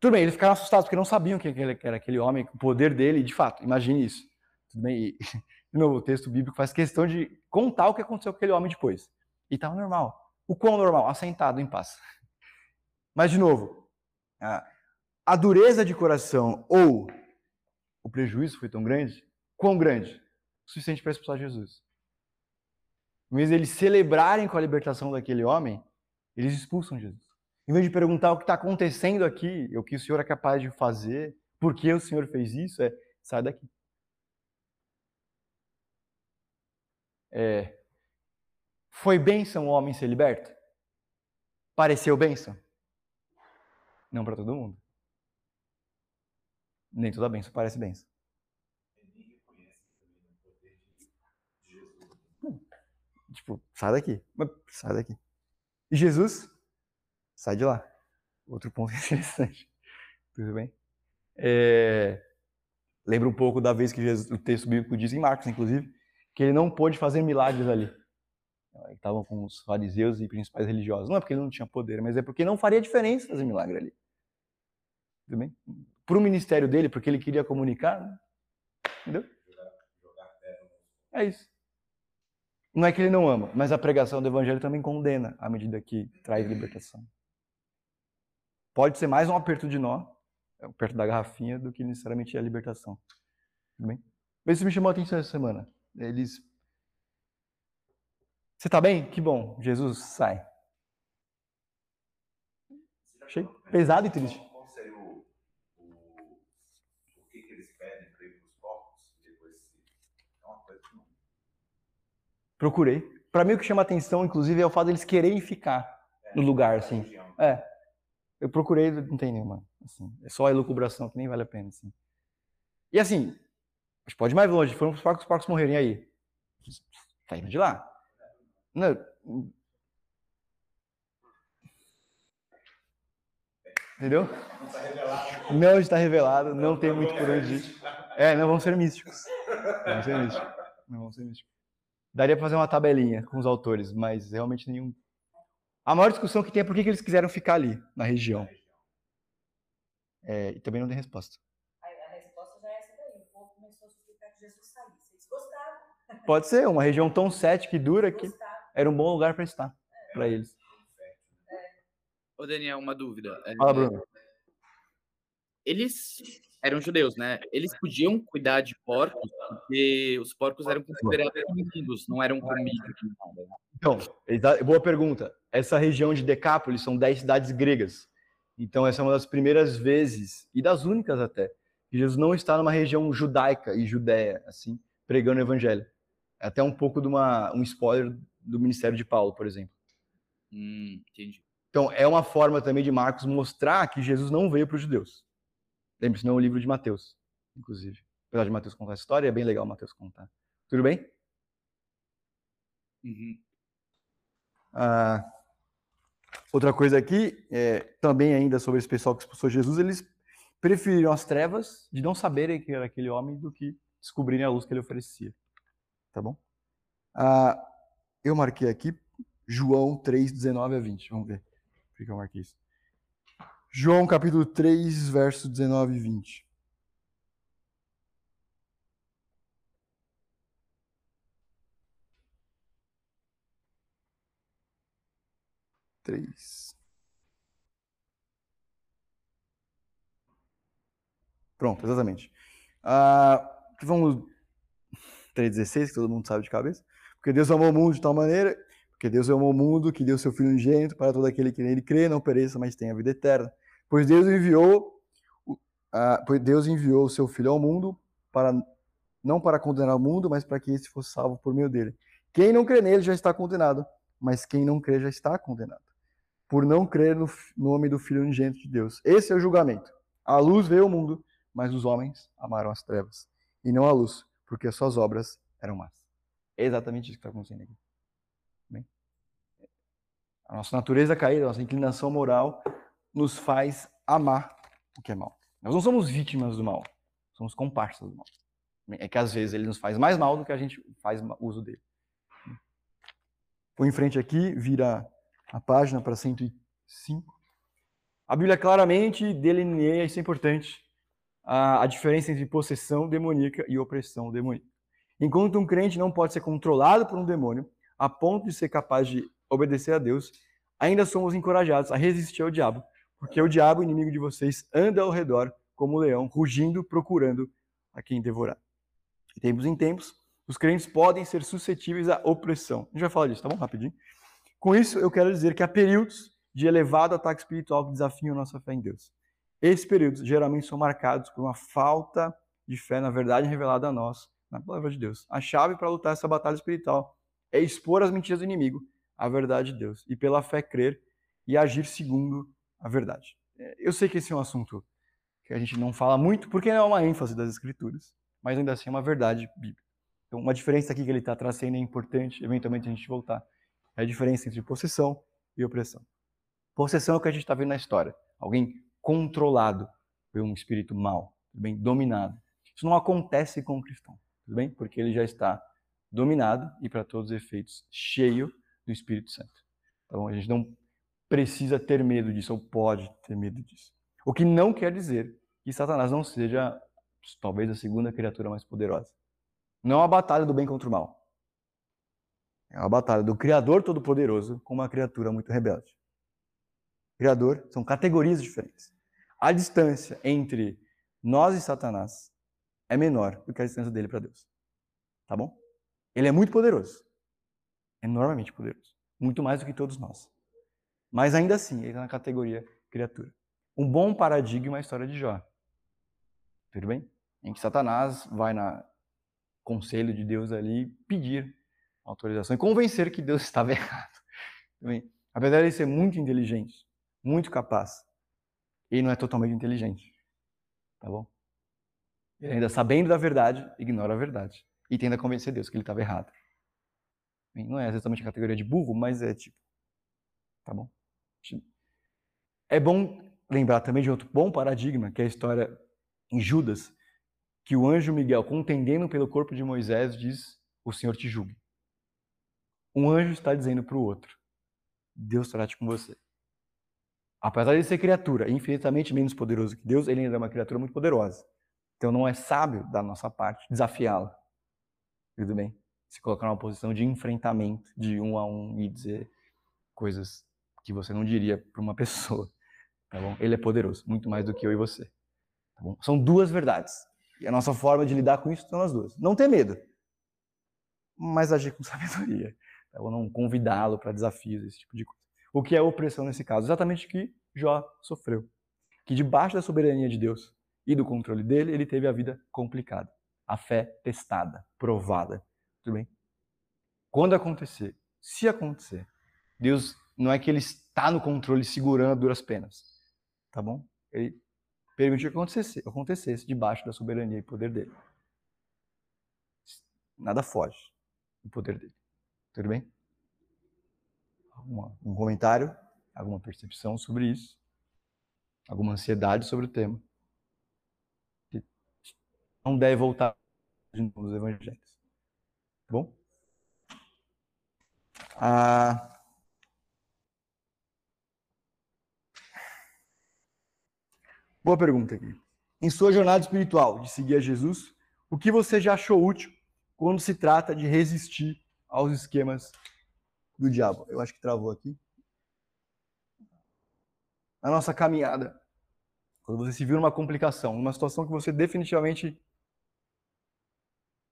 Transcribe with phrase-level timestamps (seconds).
[0.00, 1.48] Tudo bem, eles ficaram assustados porque não sabiam que
[1.82, 4.28] era aquele homem, o poder dele, de fato, imagine isso.
[4.70, 5.08] Tudo bem?
[5.08, 5.18] E,
[5.72, 8.70] de novo, o texto bíblico faz questão de contar o que aconteceu com aquele homem
[8.70, 9.10] depois.
[9.50, 10.25] E estava normal.
[10.46, 11.08] O quão normal?
[11.08, 11.98] Assentado em paz.
[13.14, 13.90] Mas, de novo,
[15.24, 17.08] a dureza de coração ou
[18.02, 20.22] o prejuízo foi tão grande, quão grande?
[20.66, 21.82] O suficiente para expulsar Jesus.
[23.32, 25.82] Em vez de eles celebrarem com a libertação daquele homem,
[26.36, 27.20] eles expulsam Jesus.
[27.66, 30.62] Em vez de perguntar o que está acontecendo aqui, o que o Senhor é capaz
[30.62, 33.68] de fazer, por que o Senhor fez isso, é sai daqui.
[37.32, 37.76] É,
[38.96, 40.50] foi bênção o homem ser liberto?
[41.74, 42.56] Pareceu bênção?
[44.10, 44.76] Não para todo mundo.
[46.90, 48.08] Nem toda benção parece benção.
[53.34, 54.24] Tipo, sai daqui.
[54.70, 55.18] Sai daqui.
[55.90, 56.50] E Jesus,
[57.34, 57.86] sai de lá.
[58.48, 59.70] Outro ponto interessante.
[60.32, 60.72] Tudo bem?
[61.36, 62.24] É...
[63.06, 65.94] Lembra um pouco da vez que Jesus, o texto bíblico diz em Marcos, inclusive,
[66.34, 68.05] que ele não pôde fazer milagres ali.
[68.92, 71.08] Estavam com os fariseus e principais religiosos.
[71.08, 73.76] Não é porque ele não tinha poder, mas é porque não faria diferença fazer milagre
[73.76, 73.94] ali.
[75.26, 75.56] Tudo bem?
[76.04, 78.00] Para o ministério dele, porque ele queria comunicar.
[78.00, 78.18] Né?
[79.02, 79.24] Entendeu?
[81.12, 81.48] É isso.
[82.74, 85.80] Não é que ele não ama, mas a pregação do evangelho também condena à medida
[85.80, 87.02] que traz libertação.
[88.74, 90.06] Pode ser mais um aperto de nó,
[90.76, 92.98] perto da garrafinha, do que necessariamente a libertação.
[93.78, 94.04] Tudo bem?
[94.46, 95.66] Isso me chamou a atenção essa semana.
[95.96, 96.42] Eles.
[98.56, 99.10] Você está bem?
[99.10, 99.56] Que bom.
[99.60, 100.44] Jesus sai.
[103.22, 104.40] Achei pesado e triste.
[112.58, 113.00] Procurei.
[113.30, 115.86] Para mim o que chama atenção, inclusive, é o fato deles quererem ficar
[116.34, 117.04] no lugar, assim.
[117.38, 117.62] É.
[118.40, 119.62] Eu procurei, não tem nenhuma.
[119.84, 121.92] Assim, é só a elucubração que nem vale a pena, assim.
[122.92, 124.74] E assim, a gente pode ir mais longe.
[124.74, 126.08] Foram os porcos, os porcos morrerem aí.
[127.26, 127.95] Tá indo de lá.
[128.76, 128.94] Não.
[133.96, 134.28] Entendeu?
[135.50, 136.54] Não está revelado.
[136.54, 137.80] Não não, tem muito por onde ir.
[138.18, 139.24] É, não vão ser místicos.
[139.86, 140.54] Não vão ser místicos.
[140.86, 141.52] Não vão ser místicos.
[142.12, 144.94] Daria para fazer uma tabelinha com os autores, mas realmente nenhum.
[145.82, 148.46] A maior discussão que tem é por que eles quiseram ficar ali, na região.
[150.24, 151.38] É, e também não tem resposta.
[151.82, 153.22] A, resposta já é essa daí.
[153.22, 155.14] O povo começou a suplicar que Jesus saísse.
[155.14, 156.26] Eles gostaram.
[156.26, 158.30] Pode ser, uma região tão cética e dura que
[158.76, 159.74] era um bom lugar para estar,
[160.12, 160.54] para eles.
[162.36, 163.42] Ô, Daniel, uma dúvida.
[163.46, 164.06] É, Fala, Bruno.
[165.64, 166.18] Eles
[166.62, 167.40] eram judeus, né?
[167.50, 172.94] Eles podiam cuidar de porcos porque os porcos eram considerados inimigos, não eram comidos.
[173.74, 173.98] Então,
[174.64, 175.34] boa pergunta.
[175.50, 178.06] Essa região de Decápolis são dez cidades gregas.
[178.58, 181.48] Então, essa é uma das primeiras vezes, e das únicas até,
[181.90, 185.86] que Jesus não está numa região judaica e judéia, assim, pregando o evangelho.
[186.40, 189.74] É até um pouco de uma, um spoiler do ministério de Paulo, por exemplo.
[190.52, 191.42] Hum, entendi.
[191.68, 195.24] Então, é uma forma também de Marcos mostrar que Jesus não veio para os judeus.
[196.00, 197.16] Lembre-se, não é o livro de Mateus,
[197.56, 198.02] inclusive.
[198.28, 200.30] Apesar de Mateus contar a história, é bem legal Mateus contar.
[200.68, 201.06] Tudo bem?
[203.04, 203.38] Uhum.
[204.72, 205.24] Ah,
[206.52, 210.06] outra coisa aqui, é, também ainda sobre esse pessoal que expulsou Jesus, eles
[210.60, 214.64] preferiram as trevas de não saberem que era aquele homem do que descobrirem a luz
[214.64, 215.34] que ele oferecia.
[216.12, 216.36] Tá bom?
[217.14, 217.56] Ah,
[218.26, 218.92] eu marquei aqui
[219.46, 221.10] João 3, 19 a 20.
[221.10, 221.42] Vamos ver.
[221.96, 222.56] Por que eu marquei isso?
[223.70, 226.46] João capítulo 3, verso 19 e 20.
[236.02, 236.74] Três.
[241.58, 242.30] Pronto, exatamente.
[242.82, 243.40] Ah,
[243.82, 244.24] vamos
[245.34, 246.84] 3,16, que todo mundo sabe de cabeça.
[247.26, 248.56] Porque Deus amou o mundo de tal maneira
[248.92, 251.82] porque Deus amou o mundo, que deu seu Filho unigênito para todo aquele que nele
[251.82, 253.52] crê, não pereça, mas tenha vida eterna.
[253.90, 255.02] Pois Deus enviou,
[256.24, 257.98] pois Deus enviou o seu Filho ao mundo
[258.30, 258.54] para
[259.24, 261.96] não para condenar o mundo, mas para que esse fosse salvo por meio dele.
[262.32, 263.84] Quem não crê nele já está condenado,
[264.20, 265.82] mas quem não crê já está condenado,
[266.48, 269.00] por não crer no nome do Filho unigênito de Deus.
[269.04, 269.90] Esse é o julgamento.
[270.24, 273.28] A luz veio ao mundo, mas os homens amaram as trevas
[273.64, 276.05] e não a luz, porque as suas obras eram más.
[276.56, 277.76] É exatamente isso que está acontecendo aqui.
[280.48, 282.62] A nossa natureza caída, a nossa inclinação moral
[283.12, 284.56] nos faz amar
[284.96, 285.38] o que é mal.
[285.60, 286.84] Nós não somos vítimas do mal,
[287.32, 288.26] somos comparsas do mal.
[289.00, 291.60] É que às vezes ele nos faz mais mal do que a gente faz uso
[291.60, 291.80] dele.
[293.76, 295.06] Vou em frente aqui, vira
[295.52, 297.34] a página para 105.
[298.28, 300.80] A Bíblia claramente delineia, isso é importante,
[301.44, 304.66] a, a diferença entre possessão demoníaca e opressão demoníaca.
[305.20, 309.08] Enquanto um crente não pode ser controlado por um demônio, a ponto de ser capaz
[309.08, 310.32] de obedecer a Deus,
[310.78, 312.82] ainda somos encorajados a resistir ao diabo,
[313.18, 317.50] porque o diabo, inimigo de vocês, anda ao redor como um leão, rugindo, procurando
[317.94, 318.58] a quem devorar.
[319.34, 320.14] De tempos em tempos,
[320.46, 322.80] os crentes podem ser suscetíveis à opressão.
[322.80, 323.56] A gente vai falar disso, tá bom?
[323.56, 323.92] Rapidinho.
[324.60, 328.38] Com isso, eu quero dizer que há períodos de elevado ataque espiritual que desafiam a
[328.38, 329.12] nossa fé em Deus.
[329.60, 332.34] Esses períodos geralmente são marcados por uma falta
[332.66, 335.26] de fé na verdade revelada a nós, na palavra de Deus.
[335.30, 337.16] A chave para lutar essa batalha espiritual
[337.52, 338.82] é expor as mentiras do inimigo
[339.16, 341.00] a verdade de Deus e pela fé crer
[341.46, 343.36] e agir segundo a verdade.
[343.78, 344.84] Eu sei que esse é um assunto
[345.44, 348.72] que a gente não fala muito porque não é uma ênfase das escrituras, mas ainda
[348.72, 349.82] assim é uma verdade bíblica.
[350.26, 353.42] Então, uma diferença aqui que ele está trazendo é importante, eventualmente a gente voltar,
[353.96, 355.22] é a diferença entre possessão
[355.56, 356.04] e opressão.
[356.74, 358.14] Possessão é o que a gente está vendo na história.
[358.38, 359.88] Alguém controlado
[360.32, 362.36] por um espírito mau, bem dominado.
[362.74, 364.70] Isso não acontece com o cristão, tudo bem?
[364.70, 365.62] Porque ele já está
[366.10, 368.50] dominado e, para todos os efeitos, cheio
[368.86, 369.52] do Espírito Santo.
[370.06, 370.74] Então a gente não
[371.28, 373.92] precisa ter medo disso, ou pode ter medo disso.
[374.24, 376.80] O que não quer dizer que Satanás não seja
[377.40, 379.10] talvez a segunda criatura mais poderosa.
[379.82, 381.20] Não é uma batalha do bem contra o mal.
[382.70, 385.96] É uma batalha do Criador Todo-Poderoso com uma criatura muito rebelde.
[387.18, 388.92] Criador são categorias diferentes.
[389.40, 390.78] A distância entre
[391.22, 392.32] nós e Satanás
[392.88, 394.46] é menor do que a distância dele para Deus.
[395.26, 395.56] Tá bom?
[396.14, 397.06] Ele é muito poderoso
[398.06, 398.94] enormemente poderoso.
[399.20, 400.30] Muito mais do que todos nós.
[401.10, 403.32] Mas ainda assim, ele está na categoria criatura.
[403.76, 405.40] Um bom paradigma é a história de Jó.
[406.72, 407.08] Tudo bem?
[407.42, 408.84] Em que Satanás vai na
[409.62, 411.56] conselho de Deus ali pedir
[412.04, 414.16] autorização e convencer que Deus estava errado.
[414.80, 416.86] Bem, apesar de ele ser muito inteligente,
[417.22, 418.04] muito capaz,
[418.90, 420.14] ele não é totalmente inteligente.
[421.00, 421.26] Tá bom?
[422.40, 424.64] Ele ainda sabendo da verdade, ignora a verdade.
[424.90, 426.30] E tenta convencer Deus que ele estava errado.
[427.54, 429.56] Não é exatamente a categoria de burro, mas é tipo.
[430.64, 430.90] Tá bom?
[432.68, 433.18] É bom
[433.50, 435.80] lembrar também de outro bom paradigma, que é a história
[436.30, 436.92] em Judas,
[437.64, 441.56] que o anjo Miguel, contendendo pelo corpo de Moisés, diz: O Senhor te julgue.
[442.94, 444.36] Um anjo está dizendo para o outro:
[445.14, 446.16] Deus trate com você.
[447.40, 450.92] Apesar de ser criatura infinitamente menos poderoso que Deus, ele ainda é uma criatura muito
[450.92, 451.44] poderosa.
[451.96, 454.34] Então não é sábio da nossa parte desafiá-la.
[455.36, 455.76] Tudo bem?
[456.08, 459.30] Se colocar numa posição de enfrentamento, de um a um e dizer
[459.94, 460.44] coisas
[460.84, 462.50] que você não diria para uma pessoa.
[463.10, 463.36] Tá bom?
[463.40, 465.04] Ele é poderoso, muito mais do que eu e você.
[465.74, 465.96] Tá bom?
[466.02, 466.94] São duas verdades.
[467.40, 469.16] E a nossa forma de lidar com isso são as duas.
[469.18, 469.76] Não ter medo,
[471.16, 472.56] mas agir com sabedoria.
[472.92, 473.00] Tá?
[473.00, 475.20] Não convidá-lo para desafios, esse tipo de coisa.
[475.52, 476.66] O que é opressão nesse caso?
[476.66, 478.48] Exatamente o que Jó sofreu.
[479.06, 480.55] Que debaixo da soberania de Deus
[480.86, 483.10] e do controle dele, ele teve a vida complicada.
[483.46, 485.44] A fé testada, provada.
[485.82, 486.08] Tudo bem?
[487.10, 489.06] Quando acontecer, se acontecer,
[489.58, 493.04] Deus não é que ele está no controle segurando duras penas.
[493.50, 493.84] Tá bom?
[494.12, 494.40] Ele
[494.96, 497.92] permitiu que acontecesse, acontecesse debaixo da soberania e poder dele.
[500.18, 500.78] Nada foge
[501.42, 501.94] do poder dele.
[502.52, 502.90] Tudo bem?
[504.52, 505.74] Alguma, um comentário?
[506.14, 507.58] Alguma percepção sobre isso?
[508.68, 510.00] Alguma ansiedade sobre o tema?
[512.66, 513.32] Não deve voltar
[513.94, 514.96] nos evangelhos.
[515.86, 516.12] Tá bom?
[518.34, 519.12] Ah,
[524.64, 525.32] Boa pergunta aqui.
[525.80, 527.94] Em sua jornada espiritual de seguir a Jesus,
[528.28, 529.52] o que você já achou útil
[529.96, 532.72] quando se trata de resistir aos esquemas
[533.56, 534.06] do diabo?
[534.08, 534.98] Eu acho que travou aqui.
[537.62, 538.60] Na nossa caminhada,
[539.44, 542.36] quando você se viu numa complicação, numa situação que você definitivamente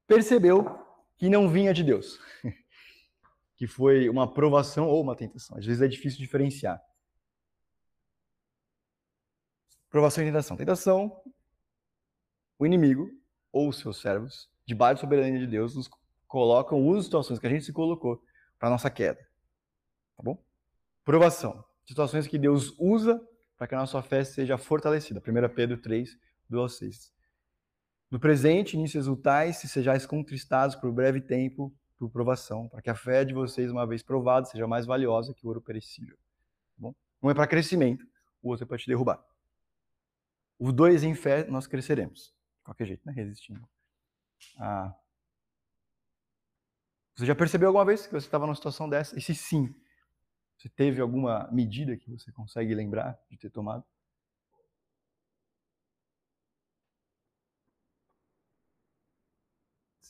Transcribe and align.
percebeu 0.06 0.78
que 1.16 1.28
não 1.28 1.48
vinha 1.48 1.72
de 1.72 1.82
Deus, 1.82 2.18
que 3.56 3.66
foi 3.66 4.08
uma 4.08 4.32
provação 4.32 4.88
ou 4.88 5.02
uma 5.02 5.16
tentação. 5.16 5.56
Às 5.56 5.64
vezes 5.64 5.82
é 5.82 5.88
difícil 5.88 6.18
diferenciar. 6.18 6.80
Provação 9.88 10.24
e 10.24 10.26
tentação. 10.26 10.56
Tentação, 10.56 11.22
o 12.58 12.66
inimigo 12.66 13.08
ou 13.52 13.68
os 13.68 13.78
seus 13.78 14.00
servos, 14.00 14.50
debaixo 14.66 14.96
da 14.96 15.00
soberania 15.02 15.38
de 15.38 15.46
Deus, 15.46 15.76
nos 15.76 15.88
colocam, 16.26 16.84
usam 16.84 17.02
situações 17.02 17.38
que 17.38 17.46
a 17.46 17.50
gente 17.50 17.64
se 17.64 17.72
colocou 17.72 18.20
para 18.58 18.70
nossa 18.70 18.90
queda. 18.90 19.20
Tá 20.16 20.22
bom? 20.22 20.44
Provação. 21.04 21.64
Situações 21.86 22.26
que 22.26 22.38
Deus 22.38 22.74
usa 22.78 23.20
para 23.56 23.68
que 23.68 23.74
a 23.74 23.78
nossa 23.78 24.02
fé 24.02 24.24
seja 24.24 24.58
fortalecida. 24.58 25.20
1 25.20 25.54
Pedro 25.54 25.80
3, 25.80 26.18
2 26.48 26.60
ao 26.60 26.68
6. 26.68 27.13
No 28.10 28.20
presente, 28.20 28.76
nisso 28.76 28.98
exultais, 28.98 29.56
se 29.56 29.68
sejais 29.68 30.06
contristados 30.06 30.76
por 30.76 30.92
breve 30.92 31.20
tempo, 31.20 31.74
por 31.98 32.10
provação, 32.10 32.68
para 32.68 32.82
que 32.82 32.90
a 32.90 32.94
fé 32.94 33.24
de 33.24 33.32
vocês, 33.32 33.70
uma 33.70 33.86
vez 33.86 34.02
provada, 34.02 34.46
seja 34.46 34.66
mais 34.66 34.86
valiosa 34.86 35.34
que 35.34 35.44
o 35.44 35.48
ouro 35.48 35.60
perecível. 35.60 36.16
Tá 36.16 36.78
bom? 36.78 36.94
Um 37.22 37.30
é 37.30 37.34
para 37.34 37.46
crescimento, 37.46 38.06
o 38.42 38.50
outro 38.50 38.64
é 38.64 38.66
para 38.68 38.78
te 38.78 38.86
derrubar. 38.86 39.24
Os 40.58 40.72
dois 40.72 41.02
em 41.02 41.14
fé 41.14 41.44
nós 41.48 41.66
cresceremos. 41.66 42.34
De 42.58 42.64
qualquer 42.64 42.86
jeito, 42.86 43.06
né? 43.06 43.12
Resistindo. 43.12 43.66
Ah. 44.58 44.94
Você 47.14 47.26
já 47.26 47.34
percebeu 47.34 47.68
alguma 47.68 47.84
vez 47.84 48.06
que 48.06 48.12
você 48.12 48.26
estava 48.26 48.46
numa 48.46 48.54
situação 48.54 48.88
dessa? 48.88 49.16
E 49.18 49.22
se 49.22 49.34
sim, 49.34 49.74
você 50.56 50.68
teve 50.68 51.00
alguma 51.00 51.48
medida 51.52 51.96
que 51.96 52.10
você 52.10 52.32
consegue 52.32 52.74
lembrar 52.74 53.18
de 53.30 53.36
ter 53.36 53.50
tomado? 53.50 53.84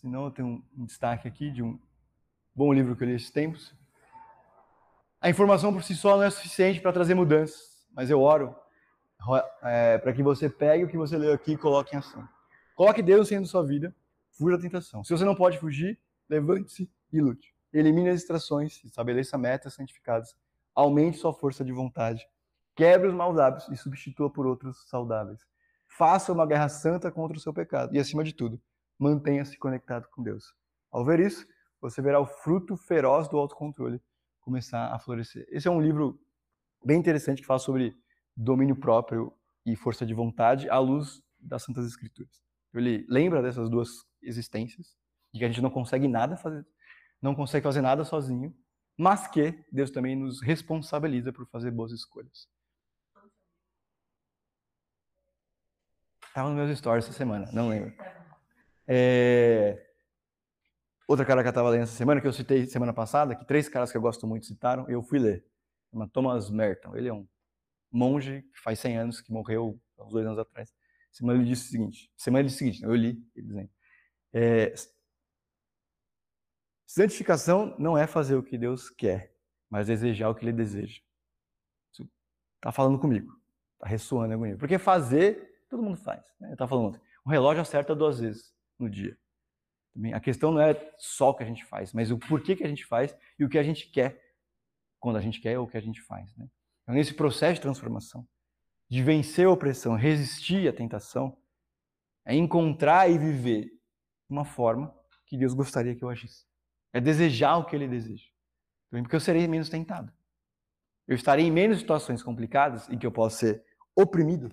Se 0.05 0.09
não, 0.11 0.27
eu 0.27 0.31
tenho 0.31 0.63
um 0.77 0.85
destaque 0.85 1.27
aqui 1.27 1.51
de 1.51 1.63
um 1.63 1.81
bom 2.55 2.71
livro 2.75 2.95
que 2.95 3.03
eu 3.03 3.09
li 3.09 3.15
esses 3.15 3.31
tempos. 3.31 3.75
A 5.19 5.31
informação 5.31 5.73
por 5.73 5.83
si 5.83 5.95
só 5.95 6.15
não 6.19 6.25
é 6.25 6.29
suficiente 6.29 6.79
para 6.79 6.93
trazer 6.93 7.15
mudanças, 7.15 7.87
mas 7.91 8.11
eu 8.11 8.21
oro 8.21 8.55
é, 9.63 9.97
para 9.97 10.13
que 10.13 10.23
você 10.23 10.51
pegue 10.51 10.85
o 10.85 10.89
que 10.89 10.99
você 10.99 11.17
leu 11.17 11.33
aqui 11.33 11.53
e 11.53 11.57
coloque 11.57 11.97
em 11.97 12.01
ação. 12.01 12.29
Coloque 12.77 13.01
Deus 13.01 13.29
sendo 13.29 13.47
sua 13.47 13.65
vida, 13.65 13.97
fuja 14.33 14.59
da 14.59 14.63
tentação. 14.63 15.03
Se 15.03 15.11
você 15.11 15.25
não 15.25 15.35
pode 15.35 15.59
fugir, 15.59 15.99
levante-se 16.29 16.87
e 17.11 17.19
lute. 17.19 17.55
Elimine 17.73 18.11
as 18.11 18.17
distrações, 18.17 18.85
estabeleça 18.85 19.39
metas 19.39 19.73
santificadas, 19.73 20.37
aumente 20.75 21.17
sua 21.17 21.33
força 21.33 21.65
de 21.65 21.73
vontade, 21.73 22.29
quebre 22.77 23.09
os 23.09 23.15
maus 23.15 23.39
hábitos 23.39 23.71
e 23.71 23.77
substitua 23.79 24.29
por 24.29 24.45
outros 24.45 24.87
saudáveis. 24.87 25.41
Faça 25.89 26.31
uma 26.31 26.45
guerra 26.45 26.69
santa 26.69 27.11
contra 27.11 27.39
o 27.39 27.41
seu 27.41 27.55
pecado 27.55 27.97
e, 27.97 27.99
acima 27.99 28.23
de 28.23 28.35
tudo, 28.35 28.61
mantenha-se 28.99 29.59
conectado 29.59 30.09
com 30.11 30.23
Deus. 30.23 30.55
Ao 30.91 31.05
ver 31.05 31.21
isso, 31.21 31.47
você 31.81 32.01
verá 32.01 32.21
o 32.21 32.27
fruto 32.27 32.77
feroz 32.77 33.29
do 33.29 33.37
autocontrole 33.37 34.01
começar 34.41 34.93
a 34.95 34.99
florescer. 34.99 35.47
Esse 35.51 35.69
é 35.69 35.71
um 35.71 35.81
livro 35.81 36.21
bem 36.85 36.99
interessante 36.99 37.41
que 37.41 37.47
fala 37.47 37.59
sobre 37.59 37.97
domínio 38.37 38.77
próprio 38.77 39.33
e 39.65 39.75
força 39.75 40.05
de 40.05 40.13
vontade 40.13 40.69
à 40.69 40.79
luz 40.79 41.23
das 41.39 41.63
Santas 41.63 41.87
Escrituras. 41.87 42.43
Ele 42.73 43.07
lembra 43.09 43.43
dessas 43.43 43.71
duas 43.71 44.05
existências, 44.23 44.97
de 45.33 45.39
que 45.39 45.45
a 45.45 45.49
gente 45.49 45.63
não 45.63 45.71
consegue 45.71 46.09
nada 46.09 46.37
fazer, 46.37 46.67
não 47.21 47.35
consegue 47.35 47.65
fazer 47.65 47.81
nada 47.81 48.05
sozinho, 48.05 48.55
mas 48.97 49.27
que 49.27 49.65
Deus 49.73 49.91
também 49.91 50.15
nos 50.15 50.41
responsabiliza 50.41 51.33
por 51.33 51.47
fazer 51.47 51.71
boas 51.71 51.93
escolhas. 51.93 52.49
Estava 56.29 56.49
nos 56.49 56.57
meus 56.57 56.79
stories 56.79 57.05
essa 57.05 57.17
semana, 57.17 57.49
não 57.53 57.69
lembro. 57.69 57.95
É... 58.87 59.85
Outra 61.07 61.25
cara 61.25 61.43
que 61.43 61.49
eu 61.49 61.51
estava 61.51 61.69
lendo 61.69 61.83
essa 61.83 61.97
semana, 61.97 62.21
que 62.21 62.27
eu 62.27 62.33
citei 62.33 62.67
semana 62.67 62.93
passada, 62.93 63.37
que 63.37 63.45
três 63.45 63.69
caras 63.69 63.91
que 63.91 63.97
eu 63.97 64.01
gosto 64.01 64.27
muito 64.27 64.47
citaram, 64.47 64.89
eu 64.89 65.03
fui 65.03 65.19
ler. 65.19 65.45
Chama 65.91 66.09
Thomas 66.09 66.51
Merton. 66.51 66.97
Ele 66.97 67.09
é 67.09 67.13
um 67.13 67.29
monge 67.93 68.43
que 68.43 68.61
faz 68.61 68.79
100 68.81 68.97
anos, 68.99 69.21
que 69.21 69.31
morreu 69.31 69.81
uns 69.99 70.13
dois 70.13 70.27
anos 70.27 70.39
atrás. 70.39 70.73
Semana 71.13 71.39
ele 71.39 71.49
disse 71.49 71.69
o 71.69 71.71
seguinte, 71.71 72.13
semana 72.17 72.41
ele 72.41 72.49
disse 72.49 72.57
o 72.57 72.67
seguinte, 72.67 72.83
eu 72.83 72.95
li 72.95 73.23
ele 73.37 73.47
dizendo, 73.47 73.71
é, 74.33 74.75
santificação 76.85 77.77
não 77.79 77.97
é 77.97 78.05
fazer 78.07 78.35
o 78.35 78.43
que 78.43 78.59
Deus 78.59 78.91
quer, 78.91 79.33
mas 79.71 79.87
desejar 79.87 80.29
o 80.29 80.35
que 80.35 80.45
Ele 80.45 80.53
deseja. 80.53 81.01
Isso 81.93 82.09
está 82.57 82.73
falando 82.73 82.99
comigo, 82.99 83.33
está 83.75 83.87
ressoando 83.87 84.35
comigo. 84.35 84.59
Porque 84.59 84.79
fazer, 84.79 85.67
todo 85.69 85.83
mundo 85.83 85.97
faz. 85.97 86.25
Né? 86.41 86.49
Eu 86.49 86.53
estava 86.55 86.69
falando 86.69 86.89
ontem, 86.89 87.01
o 87.25 87.31
relógio 87.31 87.63
acerta 87.63 87.95
duas 87.95 88.19
vezes 88.19 88.54
no 88.79 88.89
dia. 88.89 89.17
A 90.13 90.21
questão 90.21 90.51
não 90.51 90.61
é 90.61 90.75
só 90.99 91.31
o 91.31 91.35
que 91.35 91.43
a 91.45 91.47
gente 91.47 91.65
faz, 91.65 91.93
mas 91.93 92.11
o 92.11 92.19
porquê 92.19 92.57
que 92.57 92.65
a 92.65 92.69
gente 92.69 92.85
faz 92.85 93.17
e 93.39 93.45
o 93.45 93.49
que 93.49 93.59
a 93.59 93.63
gente 93.63 93.89
quer 93.91 94.21
quando 94.99 95.17
a 95.17 95.21
gente 95.21 95.41
quer 95.41 95.59
ou 95.59 95.67
o 95.67 95.69
que 95.69 95.77
a 95.77 95.81
gente 95.81 96.01
faz. 96.03 96.35
Né? 96.37 96.49
Então, 96.83 96.95
nesse 96.95 97.15
processo 97.15 97.55
de 97.55 97.61
transformação, 97.61 98.27
de 98.89 99.03
vencer 99.03 99.47
a 99.47 99.51
opressão, 99.51 99.95
resistir 99.95 100.69
à 100.69 100.73
tentação, 100.73 101.37
é 102.25 102.35
encontrar 102.35 103.09
e 103.09 103.19
viver 103.19 103.71
uma 104.29 104.45
forma 104.45 104.95
que 105.27 105.37
Deus 105.37 105.55
gostaria 105.55 105.95
que 105.95 106.03
eu 106.03 106.09
agisse. 106.09 106.45
É 106.93 107.01
desejar 107.01 107.57
o 107.59 107.65
que 107.65 107.77
Ele 107.77 107.87
deseja. 107.87 108.27
Porque 108.91 109.17
eu 109.17 109.21
serei 109.21 109.47
menos 109.47 109.69
tentado. 109.69 110.13
Eu 111.07 111.17
estarei 111.17 111.47
em 111.47 111.51
menos 111.51 111.79
situações 111.79 112.23
complicadas 112.23 112.89
em 112.89 112.99
que 112.99 113.07
eu 113.07 113.13
posso 113.13 113.39
ser 113.39 113.65
oprimido 113.95 114.51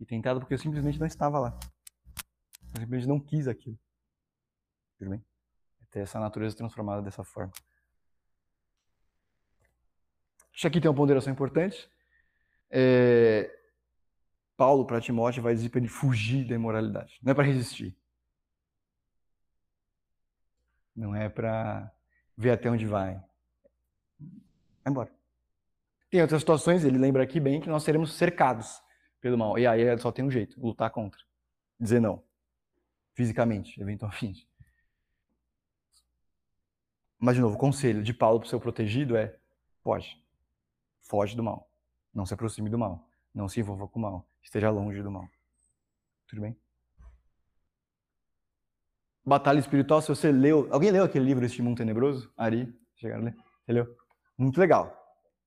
e 0.00 0.04
tentado 0.04 0.40
porque 0.40 0.54
eu 0.54 0.58
simplesmente 0.58 0.98
não 0.98 1.06
estava 1.06 1.38
lá. 1.38 1.58
Eu 2.74 2.80
simplesmente 2.80 3.08
não 3.08 3.20
quis 3.20 3.48
aquilo. 3.48 3.78
Tudo 4.98 5.10
bem? 5.10 5.24
É 5.80 5.84
ter 5.90 6.00
essa 6.00 6.18
natureza 6.20 6.56
transformada 6.56 7.02
dessa 7.02 7.24
forma. 7.24 7.52
Isso 10.52 10.66
aqui 10.66 10.80
tem 10.80 10.90
uma 10.90 10.96
ponderação 10.96 11.32
importante. 11.32 11.88
É, 12.70 13.48
Paulo 14.56 14.84
para 14.84 15.00
Timóteo 15.00 15.40
vai 15.42 15.54
dizer 15.54 15.68
para 15.68 15.78
ele 15.78 15.88
fugir 15.88 16.44
da 16.46 16.54
imoralidade. 16.56 17.18
Não 17.22 17.30
é 17.30 17.34
para 17.34 17.44
resistir. 17.44 17.96
Não 20.96 21.14
é 21.14 21.28
para 21.28 21.92
ver 22.36 22.50
até 22.50 22.68
onde 22.68 22.84
vai. 22.84 23.14
Vai 24.18 24.90
embora. 24.90 25.12
Tem 26.10 26.20
outras 26.20 26.40
situações, 26.42 26.84
ele 26.84 26.98
lembra 26.98 27.22
aqui 27.22 27.38
bem, 27.38 27.60
que 27.60 27.68
nós 27.68 27.84
seremos 27.84 28.14
cercados 28.14 28.82
pelo 29.20 29.38
mal. 29.38 29.56
E 29.58 29.66
aí 29.66 29.96
só 29.98 30.10
tem 30.10 30.24
um 30.24 30.30
jeito, 30.30 30.60
lutar 30.60 30.90
contra. 30.90 31.20
Dizer 31.78 32.00
não. 32.00 32.27
Fisicamente, 33.18 33.82
eventualmente. 33.82 34.48
Mas, 37.18 37.34
de 37.34 37.40
novo, 37.40 37.56
o 37.56 37.58
conselho 37.58 38.00
de 38.00 38.14
Paulo 38.14 38.38
para 38.38 38.46
o 38.46 38.48
seu 38.48 38.60
protegido 38.60 39.16
é: 39.16 39.36
foge. 39.82 40.22
Foge 41.00 41.34
do 41.34 41.42
mal. 41.42 41.68
Não 42.14 42.24
se 42.24 42.32
aproxime 42.32 42.70
do 42.70 42.78
mal. 42.78 43.04
Não 43.34 43.48
se 43.48 43.58
envolva 43.58 43.88
com 43.88 43.98
o 43.98 44.02
mal. 44.02 44.28
Esteja 44.40 44.70
longe 44.70 45.02
do 45.02 45.10
mal. 45.10 45.28
Tudo 46.28 46.42
bem? 46.42 46.56
Batalha 49.26 49.58
Espiritual, 49.58 50.00
se 50.00 50.10
você 50.10 50.30
leu. 50.30 50.68
Alguém 50.70 50.92
leu 50.92 51.02
aquele 51.02 51.24
livro, 51.24 51.44
Este 51.44 51.60
Mundo 51.60 51.78
Tenebroso? 51.78 52.32
Ari, 52.36 52.72
chegaram 52.94 53.22
a 53.22 53.24
ler? 53.24 53.36
Você 53.66 53.72
leu? 53.72 53.96
Muito 54.38 54.60
legal. 54.60 54.96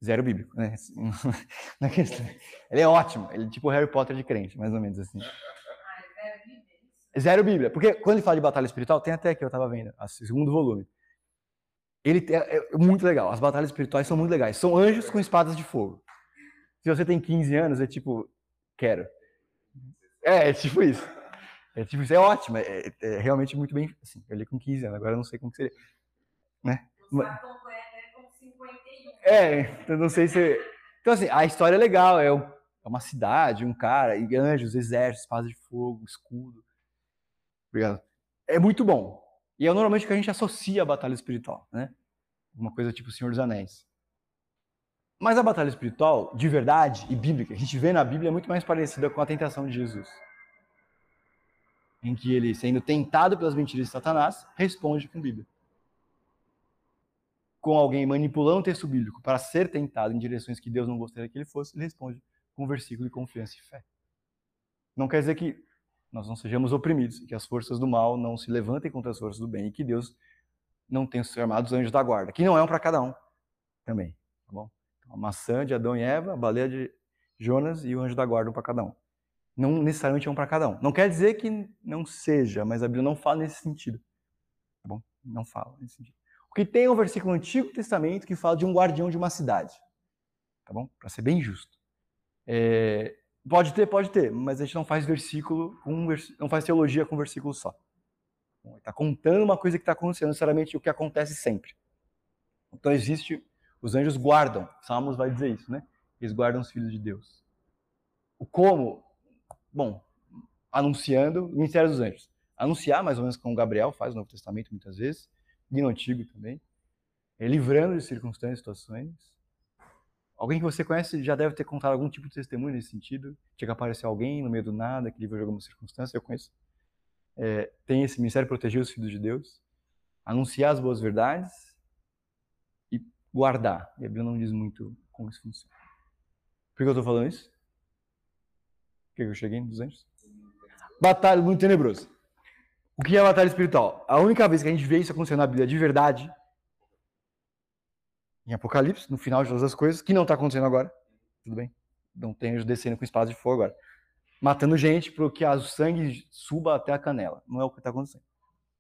Zero 0.03 0.21
bíblico, 0.23 0.57
né? 0.57 0.75
Questão. 1.95 2.25
Ele 2.69 2.81
é 2.81 2.87
ótimo. 2.87 3.29
Ele 3.31 3.45
é 3.45 3.49
tipo 3.49 3.69
Harry 3.69 3.87
Potter 3.87 4.13
de 4.13 4.25
crente, 4.25 4.57
mais 4.57 4.73
ou 4.73 4.81
menos 4.81 4.99
assim. 4.99 5.21
Zero 7.19 7.43
Bíblia. 7.43 7.69
Porque 7.69 7.93
quando 7.95 8.17
ele 8.17 8.23
fala 8.23 8.35
de 8.35 8.41
batalha 8.41 8.65
espiritual, 8.65 9.01
tem 9.01 9.13
até 9.13 9.35
que 9.35 9.43
eu 9.43 9.47
estava 9.47 9.67
vendo, 9.67 9.93
o 9.99 10.07
segundo 10.07 10.51
volume. 10.51 10.87
Ele 12.03 12.25
é, 12.33 12.57
é 12.57 12.77
muito 12.77 13.05
legal. 13.05 13.29
As 13.31 13.39
batalhas 13.39 13.69
espirituais 13.69 14.07
são 14.07 14.17
muito 14.17 14.31
legais. 14.31 14.57
São 14.57 14.75
anjos 14.75 15.09
com 15.09 15.19
espadas 15.19 15.55
de 15.55 15.63
fogo. 15.63 16.03
Se 16.81 16.89
você 16.89 17.05
tem 17.05 17.19
15 17.19 17.55
anos, 17.55 17.79
é 17.79 17.85
tipo, 17.85 18.27
quero. 18.75 19.05
É, 20.23 20.49
é 20.49 20.53
tipo 20.53 20.81
isso. 20.81 21.07
É 21.75 21.85
tipo 21.85 22.01
isso, 22.03 22.13
é 22.13 22.17
ótimo. 22.17 22.57
É, 22.57 22.91
é 23.01 23.17
realmente 23.19 23.55
muito 23.55 23.73
bem. 23.73 23.95
Assim, 24.01 24.23
eu 24.29 24.37
li 24.37 24.45
com 24.45 24.57
15 24.57 24.85
anos, 24.85 24.95
agora 24.95 25.11
eu 25.11 25.17
não 25.17 25.23
sei 25.23 25.37
como 25.37 25.51
que 25.51 25.57
seria. 25.57 25.71
Né? 26.63 26.87
É, 29.23 29.59
então 29.81 29.97
não 29.97 30.09
sei 30.09 30.27
se. 30.27 30.59
Então, 31.01 31.13
assim, 31.13 31.29
a 31.29 31.45
história 31.45 31.75
é 31.75 31.79
legal. 31.79 32.19
É, 32.19 32.27
é 32.27 32.87
uma 32.87 32.99
cidade, 32.99 33.63
um 33.63 33.73
cara, 33.73 34.17
e 34.17 34.35
anjos, 34.35 34.73
exércitos, 34.73 35.21
espadas 35.21 35.49
de 35.49 35.55
fogo, 35.55 36.03
escudo. 36.03 36.63
Obrigado. 37.71 38.01
É 38.47 38.59
muito 38.59 38.83
bom. 38.83 39.23
E 39.57 39.65
é 39.65 39.73
normalmente 39.73 40.03
o 40.03 40.07
que 40.07 40.13
a 40.13 40.17
gente 40.17 40.29
associa 40.29 40.81
à 40.81 40.85
batalha 40.85 41.13
espiritual, 41.13 41.67
né? 41.71 41.93
Uma 42.53 42.73
coisa 42.73 42.91
tipo 42.91 43.11
Senhor 43.11 43.29
dos 43.29 43.39
Anéis. 43.39 43.87
Mas 45.17 45.37
a 45.37 45.43
batalha 45.43 45.69
espiritual, 45.69 46.35
de 46.35 46.49
verdade 46.49 47.05
e 47.09 47.15
bíblica, 47.15 47.53
a 47.53 47.57
gente 47.57 47.77
vê 47.77 47.93
na 47.93 48.03
Bíblia 48.03 48.29
é 48.29 48.31
muito 48.31 48.49
mais 48.49 48.63
parecida 48.63 49.09
com 49.09 49.21
a 49.21 49.25
tentação 49.25 49.67
de 49.67 49.71
Jesus. 49.71 50.09
Em 52.03 52.15
que 52.15 52.33
ele, 52.33 52.53
sendo 52.55 52.81
tentado 52.81 53.37
pelas 53.37 53.53
mentiras 53.53 53.85
de 53.85 53.91
Satanás, 53.91 54.45
responde 54.55 55.07
com 55.07 55.21
Bíblia. 55.21 55.45
Com 57.61 57.77
alguém 57.77 58.03
manipulando 58.05 58.61
o 58.61 58.63
texto 58.63 58.87
bíblico 58.87 59.21
para 59.21 59.37
ser 59.37 59.69
tentado 59.69 60.13
em 60.13 60.17
direções 60.17 60.59
que 60.59 60.71
Deus 60.71 60.87
não 60.87 60.97
gostaria 60.97 61.29
que 61.29 61.37
ele 61.37 61.45
fosse, 61.45 61.77
ele 61.77 61.83
responde 61.83 62.19
com 62.55 62.67
versículo 62.67 63.07
de 63.07 63.13
confiança 63.13 63.55
e 63.55 63.61
fé. 63.61 63.83
Não 64.95 65.07
quer 65.07 65.19
dizer 65.19 65.35
que 65.35 65.63
nós 66.11 66.27
não 66.27 66.35
sejamos 66.35 66.73
oprimidos, 66.73 67.19
que 67.19 67.33
as 67.33 67.45
forças 67.45 67.79
do 67.79 67.87
mal 67.87 68.17
não 68.17 68.37
se 68.37 68.51
levantem 68.51 68.91
contra 68.91 69.11
as 69.11 69.19
forças 69.19 69.39
do 69.39 69.47
bem 69.47 69.67
e 69.67 69.71
que 69.71 69.83
Deus 69.83 70.15
não 70.89 71.07
tenha 71.07 71.21
os 71.21 71.37
armados 71.37 71.71
anjos 71.71 71.91
da 71.91 72.03
guarda, 72.03 72.31
que 72.31 72.43
não 72.43 72.57
é 72.57 72.63
um 72.63 72.67
para 72.67 72.79
cada 72.79 73.01
um 73.01 73.13
também, 73.85 74.11
tá 74.45 74.51
bom? 74.51 74.69
a 75.11 75.17
maçã 75.17 75.65
de 75.65 75.73
Adão 75.73 75.95
e 75.95 76.01
Eva, 76.01 76.33
a 76.33 76.37
baleia 76.37 76.69
de 76.69 76.91
Jonas 77.37 77.83
e 77.83 77.95
o 77.95 77.99
anjo 77.99 78.15
da 78.15 78.25
guarda 78.25 78.49
um 78.49 78.53
para 78.53 78.63
cada 78.63 78.83
um. 78.83 78.93
Não 79.55 79.83
necessariamente 79.83 80.27
é 80.27 80.31
um 80.31 80.35
para 80.35 80.47
cada 80.47 80.69
um. 80.69 80.79
Não 80.81 80.91
quer 80.91 81.09
dizer 81.09 81.33
que 81.35 81.69
não 81.83 82.05
seja, 82.05 82.63
mas 82.63 82.81
a 82.81 82.87
Bíblia 82.87 83.03
não 83.03 83.15
fala 83.15 83.39
nesse 83.39 83.61
sentido. 83.61 83.99
Tá 84.81 84.87
bom? 84.87 85.01
Não 85.23 85.43
fala 85.43 85.75
nesse 85.79 85.95
sentido. 85.95 86.15
O 86.49 86.53
que 86.53 86.65
tem 86.65 86.85
é 86.85 86.91
um 86.91 86.95
versículo 86.95 87.31
no 87.31 87.37
Antigo 87.37 87.71
Testamento 87.71 88.25
que 88.25 88.35
fala 88.35 88.55
de 88.55 88.65
um 88.65 88.73
guardião 88.73 89.09
de 89.09 89.17
uma 89.17 89.29
cidade. 89.29 89.73
Tá 90.65 90.73
bom? 90.73 90.89
Para 90.99 91.09
ser 91.09 91.21
bem 91.21 91.41
justo. 91.41 91.77
É, 92.47 93.15
pode 93.47 93.73
ter, 93.73 93.87
pode 93.87 94.09
ter, 94.09 94.31
mas 94.31 94.61
a 94.61 94.65
gente 94.65 94.75
não 94.75 94.85
faz 94.85 95.05
versículo 95.05 95.79
com 95.83 96.07
vers... 96.07 96.33
não 96.39 96.49
faz 96.49 96.63
teologia 96.63 97.05
com 97.05 97.17
versículo 97.17 97.53
só. 97.53 97.73
Está 98.77 98.93
contando 98.93 99.43
uma 99.43 99.57
coisa 99.57 99.77
que 99.77 99.81
está 99.81 99.93
acontecendo, 99.93 100.29
necessariamente 100.29 100.77
o 100.77 100.79
que 100.79 100.89
acontece 100.89 101.35
sempre. 101.35 101.75
Então 102.71 102.91
existe 102.91 103.43
os 103.81 103.95
anjos 103.95 104.15
guardam, 104.15 104.69
Salmos 104.81 105.17
vai 105.17 105.31
dizer 105.31 105.49
isso, 105.49 105.71
né? 105.71 105.83
Eles 106.19 106.33
guardam 106.33 106.61
os 106.61 106.69
filhos 106.69 106.91
de 106.91 106.99
Deus. 106.99 107.43
O 108.37 108.45
como? 108.45 109.03
Bom, 109.73 110.03
anunciando 110.71 111.47
ministério 111.49 111.89
dos 111.89 111.99
anjos. 111.99 112.29
Anunciar, 112.55 113.03
mais 113.03 113.17
ou 113.17 113.23
menos 113.23 113.37
como 113.37 113.55
Gabriel 113.55 113.91
faz 113.91 114.13
no 114.13 114.21
Novo 114.21 114.29
Testamento 114.29 114.69
muitas 114.69 114.97
vezes, 114.97 115.27
e 115.71 115.81
no 115.81 115.87
Antigo 115.87 116.23
também. 116.25 116.61
É 117.39 117.47
livrando 117.47 117.97
de 117.97 118.03
circunstâncias, 118.03 118.59
situações. 118.59 119.11
Alguém 120.41 120.57
que 120.57 120.65
você 120.65 120.83
conhece 120.83 121.23
já 121.23 121.35
deve 121.35 121.53
ter 121.53 121.63
contado 121.63 121.91
algum 121.91 122.09
tipo 122.09 122.27
de 122.27 122.33
testemunho 122.33 122.73
nesse 122.73 122.89
sentido. 122.89 123.37
Chega 123.55 123.71
a 123.71 123.73
aparecer 123.73 124.07
alguém 124.07 124.41
no 124.41 124.49
meio 124.49 124.63
do 124.63 124.73
nada 124.73 125.11
que 125.11 125.19
livrou 125.19 125.37
de 125.37 125.43
alguma 125.43 125.61
circunstância, 125.61 126.17
eu 126.17 126.21
conheço. 126.21 126.51
É, 127.37 127.71
tem 127.85 128.03
esse 128.03 128.19
ministério 128.19 128.47
proteger 128.47 128.81
os 128.81 128.89
filhos 128.89 129.11
de 129.11 129.19
Deus, 129.19 129.61
anunciar 130.25 130.71
as 130.71 130.79
boas 130.79 130.99
verdades 130.99 131.71
guardar. 133.33 133.93
E 133.97 134.05
a 134.05 134.07
Bíblia 134.07 134.23
não 134.23 134.37
diz 134.37 134.51
muito 134.51 134.95
como 135.11 135.29
isso 135.29 135.41
funciona. 135.41 135.73
Por 136.73 136.77
que 136.77 136.83
eu 136.83 136.89
estou 136.89 137.03
falando 137.03 137.27
isso? 137.27 137.49
Por 139.09 139.15
que 139.15 139.21
eu 139.23 139.33
cheguei 139.33 139.59
em 139.59 139.67
200? 139.67 140.05
Batalha 140.99 141.41
muito 141.41 141.59
tenebroso. 141.59 142.09
O 142.97 143.03
que 143.03 143.17
é 143.17 143.21
batalha 143.21 143.47
espiritual? 143.47 144.05
A 144.07 144.19
única 144.19 144.47
vez 144.47 144.61
que 144.61 144.69
a 144.69 144.71
gente 144.71 144.85
vê 144.85 144.99
isso 144.99 145.11
acontecendo 145.11 145.39
na 145.39 145.47
Bíblia 145.47 145.65
de 145.65 145.77
verdade, 145.77 146.31
em 148.51 148.53
Apocalipse, 148.53 149.09
no 149.09 149.17
final 149.17 149.43
de 149.43 149.49
todas 149.49 149.63
as 149.63 149.73
coisas, 149.73 150.01
que 150.01 150.13
não 150.13 150.23
está 150.23 150.33
acontecendo 150.33 150.65
agora. 150.65 150.93
Tudo 151.41 151.55
bem? 151.55 151.73
Não 152.13 152.33
tem 152.33 152.51
anjos 152.51 152.65
descendo 152.65 152.97
com 152.97 153.03
espadas 153.05 153.29
de 153.29 153.35
fogo 153.35 153.63
agora. 153.63 153.77
Matando 154.41 154.75
gente 154.75 155.09
para 155.09 155.31
que 155.31 155.45
o 155.45 155.61
sangue 155.61 156.27
suba 156.29 156.75
até 156.75 156.91
a 156.91 156.99
canela. 156.99 157.41
Não 157.47 157.61
é 157.61 157.63
o 157.63 157.69
que 157.69 157.79
está 157.79 157.91
acontecendo. 157.91 158.23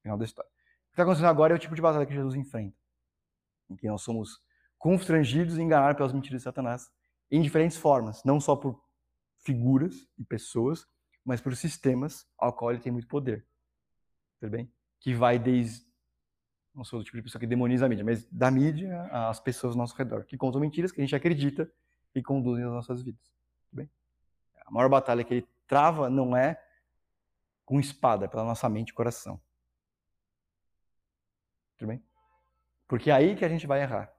Final 0.01 0.17
da 0.17 0.25
história. 0.25 0.49
O 0.49 0.87
que 0.87 0.93
está 0.93 1.03
acontecendo 1.03 1.29
agora 1.29 1.53
é 1.53 1.55
o 1.55 1.59
tipo 1.59 1.73
de 1.73 1.81
batalha 1.81 2.05
que 2.05 2.13
Jesus 2.13 2.35
enfrenta 2.35 2.75
em 3.69 3.75
que 3.77 3.87
nós 3.87 4.01
somos 4.01 4.41
constrangidos 4.77 5.57
e 5.57 5.61
enganados 5.61 5.95
pelas 5.95 6.11
mentiras 6.11 6.41
de 6.41 6.43
Satanás 6.43 6.91
em 7.29 7.41
diferentes 7.41 7.77
formas, 7.77 8.21
não 8.25 8.41
só 8.41 8.57
por 8.57 8.83
figuras 9.37 10.05
e 10.17 10.25
pessoas, 10.25 10.85
mas 11.23 11.39
por 11.39 11.55
sistemas 11.55 12.27
ao 12.37 12.51
qual 12.51 12.71
ele 12.71 12.81
tem 12.81 12.91
muito 12.91 13.07
poder. 13.07 13.47
Tudo 14.37 14.49
bem? 14.49 14.69
Que 14.99 15.13
vai 15.13 15.39
desde 15.39 15.85
não 16.73 16.83
sou 16.83 16.99
do 16.99 17.05
tipo 17.05 17.17
de 17.17 17.23
pessoa 17.23 17.39
que 17.39 17.47
demoniza 17.47 17.85
a 17.85 17.89
mídia, 17.89 18.03
mas 18.03 18.25
da 18.25 18.49
mídia 18.49 19.03
às 19.11 19.39
pessoas 19.39 19.73
ao 19.73 19.77
nosso 19.77 19.95
redor, 19.95 20.25
que 20.25 20.37
contam 20.37 20.61
mentiras 20.61 20.91
que 20.91 21.01
a 21.01 21.03
gente 21.03 21.15
acredita 21.15 21.71
e 22.15 22.21
conduzem 22.21 22.63
as 22.65 22.71
nossas 22.71 23.01
vidas. 23.01 23.21
Bem? 23.71 23.89
A 24.65 24.71
maior 24.71 24.89
batalha 24.89 25.23
que 25.23 25.33
ele 25.33 25.47
trava 25.67 26.09
não 26.09 26.35
é 26.35 26.61
com 27.65 27.79
espada, 27.79 28.25
é 28.25 28.27
pela 28.27 28.43
nossa 28.43 28.67
mente 28.69 28.89
e 28.89 28.93
coração. 28.93 29.39
Tudo 31.77 31.89
bem? 31.89 32.03
Porque 32.87 33.09
é 33.09 33.13
aí 33.13 33.35
que 33.35 33.45
a 33.45 33.49
gente 33.49 33.65
vai 33.65 33.81
errar. 33.81 34.13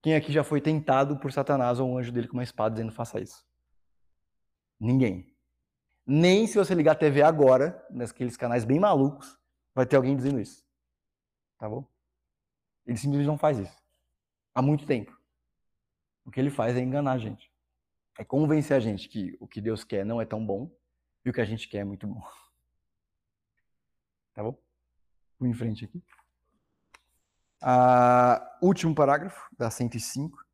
Quem 0.00 0.14
aqui 0.14 0.32
já 0.32 0.44
foi 0.44 0.60
tentado 0.60 1.18
por 1.18 1.32
Satanás 1.32 1.80
ou 1.80 1.88
um 1.90 1.98
anjo 1.98 2.12
dele 2.12 2.28
com 2.28 2.34
uma 2.34 2.42
espada 2.42 2.74
dizendo 2.74 2.92
faça 2.92 3.20
isso? 3.20 3.44
Ninguém. 4.78 5.34
Nem 6.06 6.46
se 6.46 6.56
você 6.56 6.74
ligar 6.74 6.92
a 6.92 6.94
TV 6.94 7.20
agora, 7.20 7.84
naqueles 7.90 8.36
canais 8.36 8.64
bem 8.64 8.78
malucos, 8.78 9.38
vai 9.74 9.86
ter 9.86 9.96
alguém 9.96 10.16
dizendo 10.16 10.40
isso. 10.40 10.64
Tá 11.58 11.68
bom? 11.68 11.84
Ele 12.86 12.96
simplesmente 12.96 13.26
não 13.26 13.38
faz 13.38 13.58
isso. 13.58 13.76
Há 14.54 14.62
muito 14.62 14.86
tempo. 14.86 15.16
O 16.24 16.30
que 16.30 16.40
ele 16.40 16.50
faz 16.50 16.76
é 16.76 16.80
enganar 16.80 17.12
a 17.12 17.18
gente. 17.18 17.52
É 18.18 18.24
convencer 18.24 18.76
a 18.76 18.80
gente 18.80 19.08
que 19.08 19.36
o 19.40 19.46
que 19.46 19.60
Deus 19.60 19.84
quer 19.84 20.04
não 20.04 20.20
é 20.20 20.24
tão 20.24 20.44
bom 20.44 20.70
e 21.24 21.30
o 21.30 21.32
que 21.32 21.40
a 21.40 21.44
gente 21.44 21.68
quer 21.68 21.78
é 21.78 21.84
muito 21.84 22.06
bom. 22.06 22.22
Tá 24.34 24.42
bom? 24.42 24.56
Vou 25.38 25.48
em 25.48 25.54
frente 25.54 25.84
aqui. 25.84 26.02
Uh, 27.62 28.66
último 28.66 28.94
parágrafo, 28.94 29.48
da 29.56 29.70
105. 29.70 30.44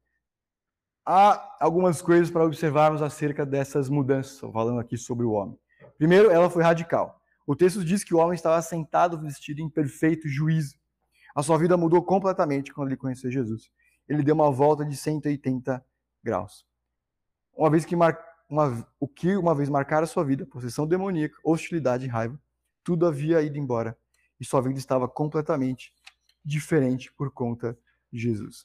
Há 1.05 1.59
algumas 1.61 2.01
coisas 2.01 2.31
para 2.31 2.45
observarmos 2.45 3.03
acerca 3.03 3.45
dessas 3.45 3.89
mudanças, 3.89 4.39
falando 4.53 4.81
aqui 4.81 4.97
sobre 4.97 5.27
o 5.27 5.33
homem. 5.33 5.59
Primeiro, 5.99 6.31
ela 6.31 6.49
foi 6.49 6.63
radical. 6.63 7.23
O 7.47 7.55
texto 7.55 7.85
diz 7.85 8.03
que 8.03 8.15
o 8.15 8.19
homem 8.19 8.35
estava 8.35 8.61
sentado 8.63 9.21
vestido 9.21 9.61
em 9.61 9.69
perfeito 9.69 10.29
juízo. 10.29 10.77
A 11.35 11.43
sua 11.43 11.59
vida 11.59 11.77
mudou 11.77 12.03
completamente 12.03 12.73
quando 12.73 12.89
ele 12.89 12.97
conheceu 12.97 13.31
Jesus. 13.31 13.71
Ele 14.09 14.23
deu 14.23 14.35
uma 14.35 14.51
volta 14.51 14.85
de 14.85 14.97
180 14.97 15.85
graus. 16.23 16.67
Uma 17.57 17.71
vez 17.71 17.85
que 17.85 17.95
mar... 17.95 18.19
uma... 18.49 18.87
o 18.99 19.07
que 19.07 19.37
uma 19.37 19.55
vez 19.55 19.69
marcara 19.69 20.07
sua 20.07 20.25
vida, 20.25 20.47
possessão 20.47 20.87
demoníaca, 20.87 21.37
hostilidade 21.45 22.07
e 22.07 22.09
raiva, 22.09 22.41
tudo 22.83 23.07
havia 23.07 23.43
ido 23.43 23.59
embora 23.59 23.97
e 24.41 24.45
sua 24.45 24.61
vida 24.61 24.79
estava 24.79 25.09
completamente 25.09 25.93
diferente 26.45 27.13
por 27.13 27.33
conta 27.33 27.79
de 28.13 28.19
Jesus. 28.19 28.65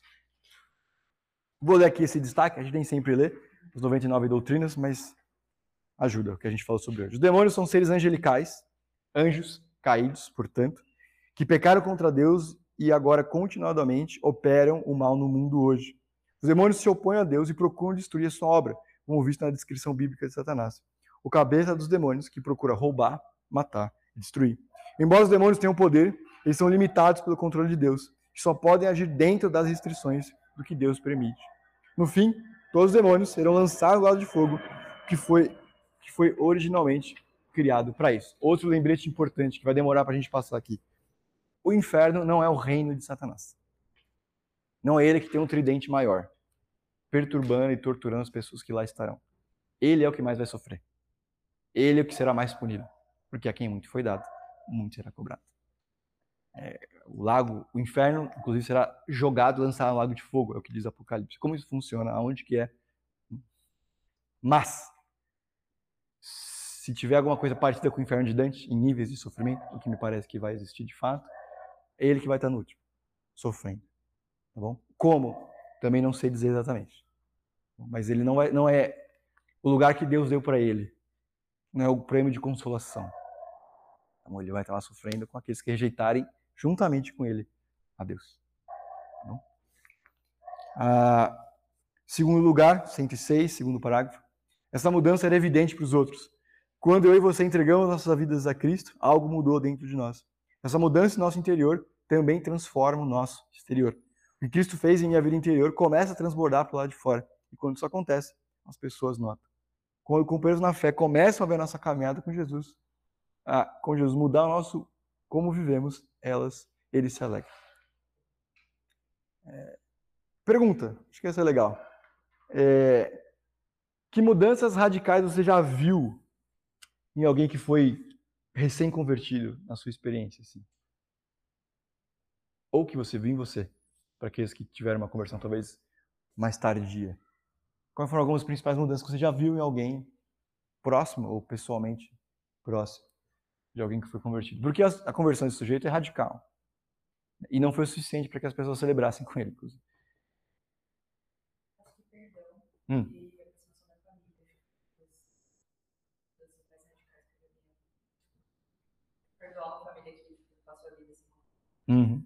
Vou 1.61 1.77
ler 1.77 1.85
aqui 1.85 2.03
esse 2.03 2.19
destaque, 2.19 2.59
a 2.59 2.63
gente 2.63 2.73
nem 2.73 2.83
sempre 2.83 3.15
lê, 3.15 3.33
as 3.75 3.81
99 3.81 4.27
doutrinas, 4.27 4.75
mas 4.75 5.15
ajuda 5.97 6.33
o 6.33 6.37
que 6.37 6.47
a 6.47 6.51
gente 6.51 6.63
falou 6.63 6.79
sobre 6.79 7.03
hoje. 7.03 7.15
Os 7.15 7.19
demônios 7.19 7.53
são 7.53 7.65
seres 7.65 7.89
angelicais, 7.89 8.63
anjos 9.15 9.63
caídos, 9.81 10.29
portanto, 10.29 10.81
que 11.35 11.45
pecaram 11.45 11.81
contra 11.81 12.11
Deus 12.11 12.57
e 12.77 12.91
agora 12.91 13.23
continuadamente 13.23 14.19
operam 14.21 14.81
o 14.85 14.95
mal 14.95 15.15
no 15.17 15.27
mundo 15.27 15.61
hoje. 15.61 15.95
Os 16.41 16.47
demônios 16.47 16.77
se 16.77 16.87
opõem 16.87 17.19
a 17.19 17.23
Deus 17.23 17.49
e 17.49 17.53
procuram 17.53 17.95
destruir 17.95 18.27
a 18.27 18.31
sua 18.31 18.47
obra, 18.47 18.75
como 19.05 19.23
visto 19.23 19.41
na 19.41 19.51
descrição 19.51 19.93
bíblica 19.93 20.27
de 20.27 20.33
Satanás. 20.33 20.81
O 21.23 21.29
cabeça 21.29 21.75
dos 21.75 21.87
demônios 21.87 22.29
que 22.29 22.39
procura 22.39 22.73
roubar, 22.73 23.21
matar 23.49 23.91
e 24.15 24.19
destruir. 24.19 24.57
Embora 24.99 25.23
os 25.23 25.29
demônios 25.29 25.57
tenham 25.57 25.75
poder, 25.75 26.17
eles 26.45 26.57
são 26.57 26.69
limitados 26.69 27.21
pelo 27.21 27.35
controle 27.35 27.67
de 27.67 27.75
Deus, 27.75 28.09
que 28.33 28.41
só 28.41 28.53
podem 28.53 28.87
agir 28.87 29.07
dentro 29.07 29.49
das 29.49 29.67
restrições 29.67 30.27
do 30.55 30.63
que 30.63 30.73
Deus 30.73 30.99
permite. 30.99 31.41
No 31.97 32.07
fim, 32.07 32.33
todos 32.71 32.91
os 32.91 32.95
demônios 32.95 33.29
serão 33.29 33.53
lançados 33.53 33.99
do 33.99 34.05
lado 34.05 34.19
de 34.19 34.25
fogo, 34.25 34.59
que 35.07 35.17
foi, 35.17 35.49
que 36.01 36.11
foi 36.11 36.35
originalmente 36.37 37.15
criado 37.59 37.93
para 37.93 38.13
isso. 38.13 38.37
Outro 38.39 38.69
lembrete 38.69 39.09
importante 39.09 39.59
que 39.59 39.65
vai 39.65 39.73
demorar 39.73 40.05
para 40.05 40.13
a 40.13 40.15
gente 40.15 40.29
passar 40.29 40.55
aqui. 40.55 40.79
O 41.61 41.73
inferno 41.73 42.23
não 42.23 42.41
é 42.41 42.47
o 42.47 42.55
reino 42.55 42.95
de 42.95 43.03
Satanás. 43.03 43.53
Não 44.81 44.97
é 44.97 45.05
ele 45.05 45.19
que 45.19 45.27
tem 45.27 45.41
um 45.41 45.45
tridente 45.45 45.91
maior, 45.91 46.29
perturbando 47.11 47.73
e 47.73 47.77
torturando 47.77 48.21
as 48.21 48.29
pessoas 48.29 48.63
que 48.63 48.71
lá 48.71 48.81
estarão. 48.85 49.19
Ele 49.81 50.05
é 50.05 50.07
o 50.07 50.13
que 50.13 50.21
mais 50.21 50.37
vai 50.37 50.47
sofrer. 50.47 50.81
Ele 51.75 51.99
é 51.99 52.03
o 52.03 52.05
que 52.05 52.15
será 52.15 52.33
mais 52.33 52.53
punido. 52.53 52.87
Porque 53.29 53.49
a 53.49 53.53
quem 53.53 53.67
muito 53.67 53.89
foi 53.89 54.01
dado, 54.01 54.23
muito 54.69 54.95
será 54.95 55.11
cobrado. 55.11 55.41
É, 56.55 56.79
o 57.05 57.21
lago, 57.21 57.67
o 57.73 57.79
inferno, 57.79 58.31
inclusive, 58.37 58.65
será 58.65 59.03
jogado, 59.05 59.61
lançado 59.61 59.91
no 59.91 59.97
lago 59.97 60.15
de 60.15 60.23
fogo, 60.23 60.55
é 60.55 60.57
o 60.57 60.61
que 60.61 60.71
diz 60.71 60.85
Apocalipse. 60.85 61.37
Como 61.37 61.55
isso 61.55 61.67
funciona? 61.67 62.11
Aonde 62.11 62.45
que 62.45 62.57
é? 62.57 62.71
Mas, 64.41 64.89
se 66.89 66.95
tiver 66.95 67.17
alguma 67.17 67.37
coisa 67.37 67.55
parecida 67.55 67.91
com 67.91 67.99
o 67.99 68.01
inferno 68.01 68.25
de 68.25 68.33
Dante, 68.33 68.67
em 68.67 68.75
níveis 68.75 69.11
de 69.11 69.15
sofrimento, 69.15 69.61
o 69.71 69.77
que 69.77 69.87
me 69.87 69.95
parece 69.95 70.27
que 70.27 70.39
vai 70.39 70.55
existir 70.55 70.83
de 70.83 70.95
fato, 70.95 71.23
é 71.99 72.07
ele 72.07 72.19
que 72.19 72.27
vai 72.27 72.37
estar 72.37 72.49
no 72.49 72.57
último, 72.57 72.81
sofrendo. 73.35 73.81
Tá 74.55 74.61
bom? 74.61 74.75
Como? 74.97 75.47
Também 75.79 76.01
não 76.01 76.11
sei 76.11 76.31
dizer 76.31 76.47
exatamente. 76.47 77.05
Mas 77.77 78.09
ele 78.09 78.23
não, 78.23 78.33
vai, 78.33 78.51
não 78.51 78.67
é 78.67 78.97
o 79.61 79.69
lugar 79.69 79.93
que 79.93 80.03
Deus 80.03 80.31
deu 80.31 80.41
para 80.41 80.59
ele. 80.59 80.91
Não 81.71 81.85
é 81.85 81.87
o 81.87 82.01
prêmio 82.01 82.31
de 82.31 82.39
consolação. 82.39 83.07
Então 84.21 84.41
ele 84.41 84.51
vai 84.51 84.61
estar 84.61 84.73
lá 84.73 84.81
sofrendo 84.81 85.27
com 85.27 85.37
aqueles 85.37 85.61
que 85.61 85.69
rejeitarem 85.69 86.25
juntamente 86.55 87.13
com 87.13 87.23
ele 87.23 87.47
a 87.99 88.03
Deus. 88.03 88.39
Tá 89.21 89.39
ah, 90.75 91.49
segundo 92.07 92.43
lugar, 92.43 92.87
106, 92.87 93.51
segundo 93.51 93.79
parágrafo. 93.79 94.19
Essa 94.71 94.89
mudança 94.89 95.27
era 95.27 95.35
evidente 95.35 95.75
para 95.75 95.83
os 95.83 95.93
outros. 95.93 96.31
Quando 96.79 97.05
eu 97.05 97.15
e 97.15 97.19
você 97.19 97.43
entregamos 97.43 97.89
nossas 97.89 98.17
vidas 98.17 98.47
a 98.47 98.53
Cristo, 98.53 98.95
algo 98.99 99.27
mudou 99.27 99.59
dentro 99.59 99.85
de 99.85 99.95
nós. 99.95 100.23
Essa 100.63 100.79
mudança 100.79 101.17
em 101.17 101.19
nosso 101.19 101.37
interior 101.37 101.85
também 102.07 102.41
transforma 102.41 103.03
o 103.03 103.05
nosso 103.05 103.43
exterior. 103.53 103.95
O 104.37 104.39
que 104.39 104.49
Cristo 104.49 104.77
fez 104.77 105.01
em 105.01 105.07
minha 105.07 105.21
vida 105.21 105.35
interior 105.35 105.73
começa 105.73 106.13
a 106.13 106.15
transbordar 106.15 106.65
para 106.65 106.75
o 106.75 106.77
lado 106.77 106.89
de 106.89 106.95
fora. 106.95 107.27
E 107.51 107.57
quando 107.57 107.75
isso 107.75 107.85
acontece, 107.85 108.33
as 108.65 108.77
pessoas 108.77 109.17
notam. 109.17 109.43
Quando 110.03 110.25
companheiros 110.25 110.61
na 110.61 110.73
fé 110.73 110.91
começam 110.91 111.45
a 111.45 111.47
ver 111.47 111.55
a 111.55 111.59
nossa 111.59 111.77
caminhada 111.77 112.21
com 112.21 112.33
Jesus, 112.33 112.75
a, 113.45 113.65
com 113.65 113.97
Jesus 113.97 114.15
mudar 114.15 114.45
o 114.45 114.49
nosso 114.49 114.87
como 115.27 115.51
vivemos, 115.51 116.03
elas, 116.21 116.67
eles 116.91 117.13
se 117.13 117.23
alegram. 117.23 117.51
É, 119.45 119.79
pergunta, 120.45 120.97
acho 121.09 121.21
que 121.21 121.27
essa 121.27 121.41
é 121.41 121.43
legal. 121.43 121.79
É, 122.49 123.23
que 124.09 124.21
mudanças 124.21 124.75
radicais 124.75 125.23
você 125.23 125.43
já 125.43 125.61
viu 125.61 126.19
em 127.19 127.25
alguém 127.25 127.47
que 127.47 127.57
foi 127.57 127.97
recém-convertido 128.55 129.59
na 129.65 129.75
sua 129.75 129.89
experiência? 129.89 130.41
Assim? 130.41 130.65
Ou 132.71 132.85
que 132.85 132.95
você 132.95 133.17
viu 133.17 133.31
em 133.31 133.35
você, 133.35 133.69
para 134.17 134.27
aqueles 134.27 134.53
que 134.53 134.63
tiveram 134.65 134.99
uma 134.99 135.09
conversão 135.09 135.39
talvez 135.39 135.79
mais 136.35 136.57
tardia? 136.57 137.19
Quais 137.93 138.09
foram 138.09 138.21
algumas 138.21 138.43
principais 138.43 138.77
mudanças 138.77 139.03
que 139.03 139.11
você 139.11 139.17
já 139.17 139.31
viu 139.31 139.55
em 139.55 139.59
alguém 139.59 140.09
próximo 140.81 141.27
ou 141.27 141.41
pessoalmente 141.41 142.17
próximo 142.63 143.05
de 143.75 143.81
alguém 143.81 143.99
que 143.99 144.07
foi 144.07 144.21
convertido? 144.21 144.61
Porque 144.61 144.81
a, 144.81 145.13
conversão 145.13 145.47
desse 145.47 145.57
sujeito 145.57 145.87
é 145.87 145.89
radical. 145.89 146.41
E 147.49 147.59
não 147.59 147.71
foi 147.71 147.85
o 147.85 147.87
suficiente 147.87 148.29
para 148.29 148.39
que 148.39 148.47
as 148.47 148.53
pessoas 148.53 148.79
celebrassem 148.79 149.25
com 149.25 149.39
ele, 149.39 149.51
inclusive. 149.51 149.81
Acho 151.79 151.95
que 151.95 152.03
perdão. 152.03 152.43
Hum. 152.89 153.18
Uhum. 161.89 162.23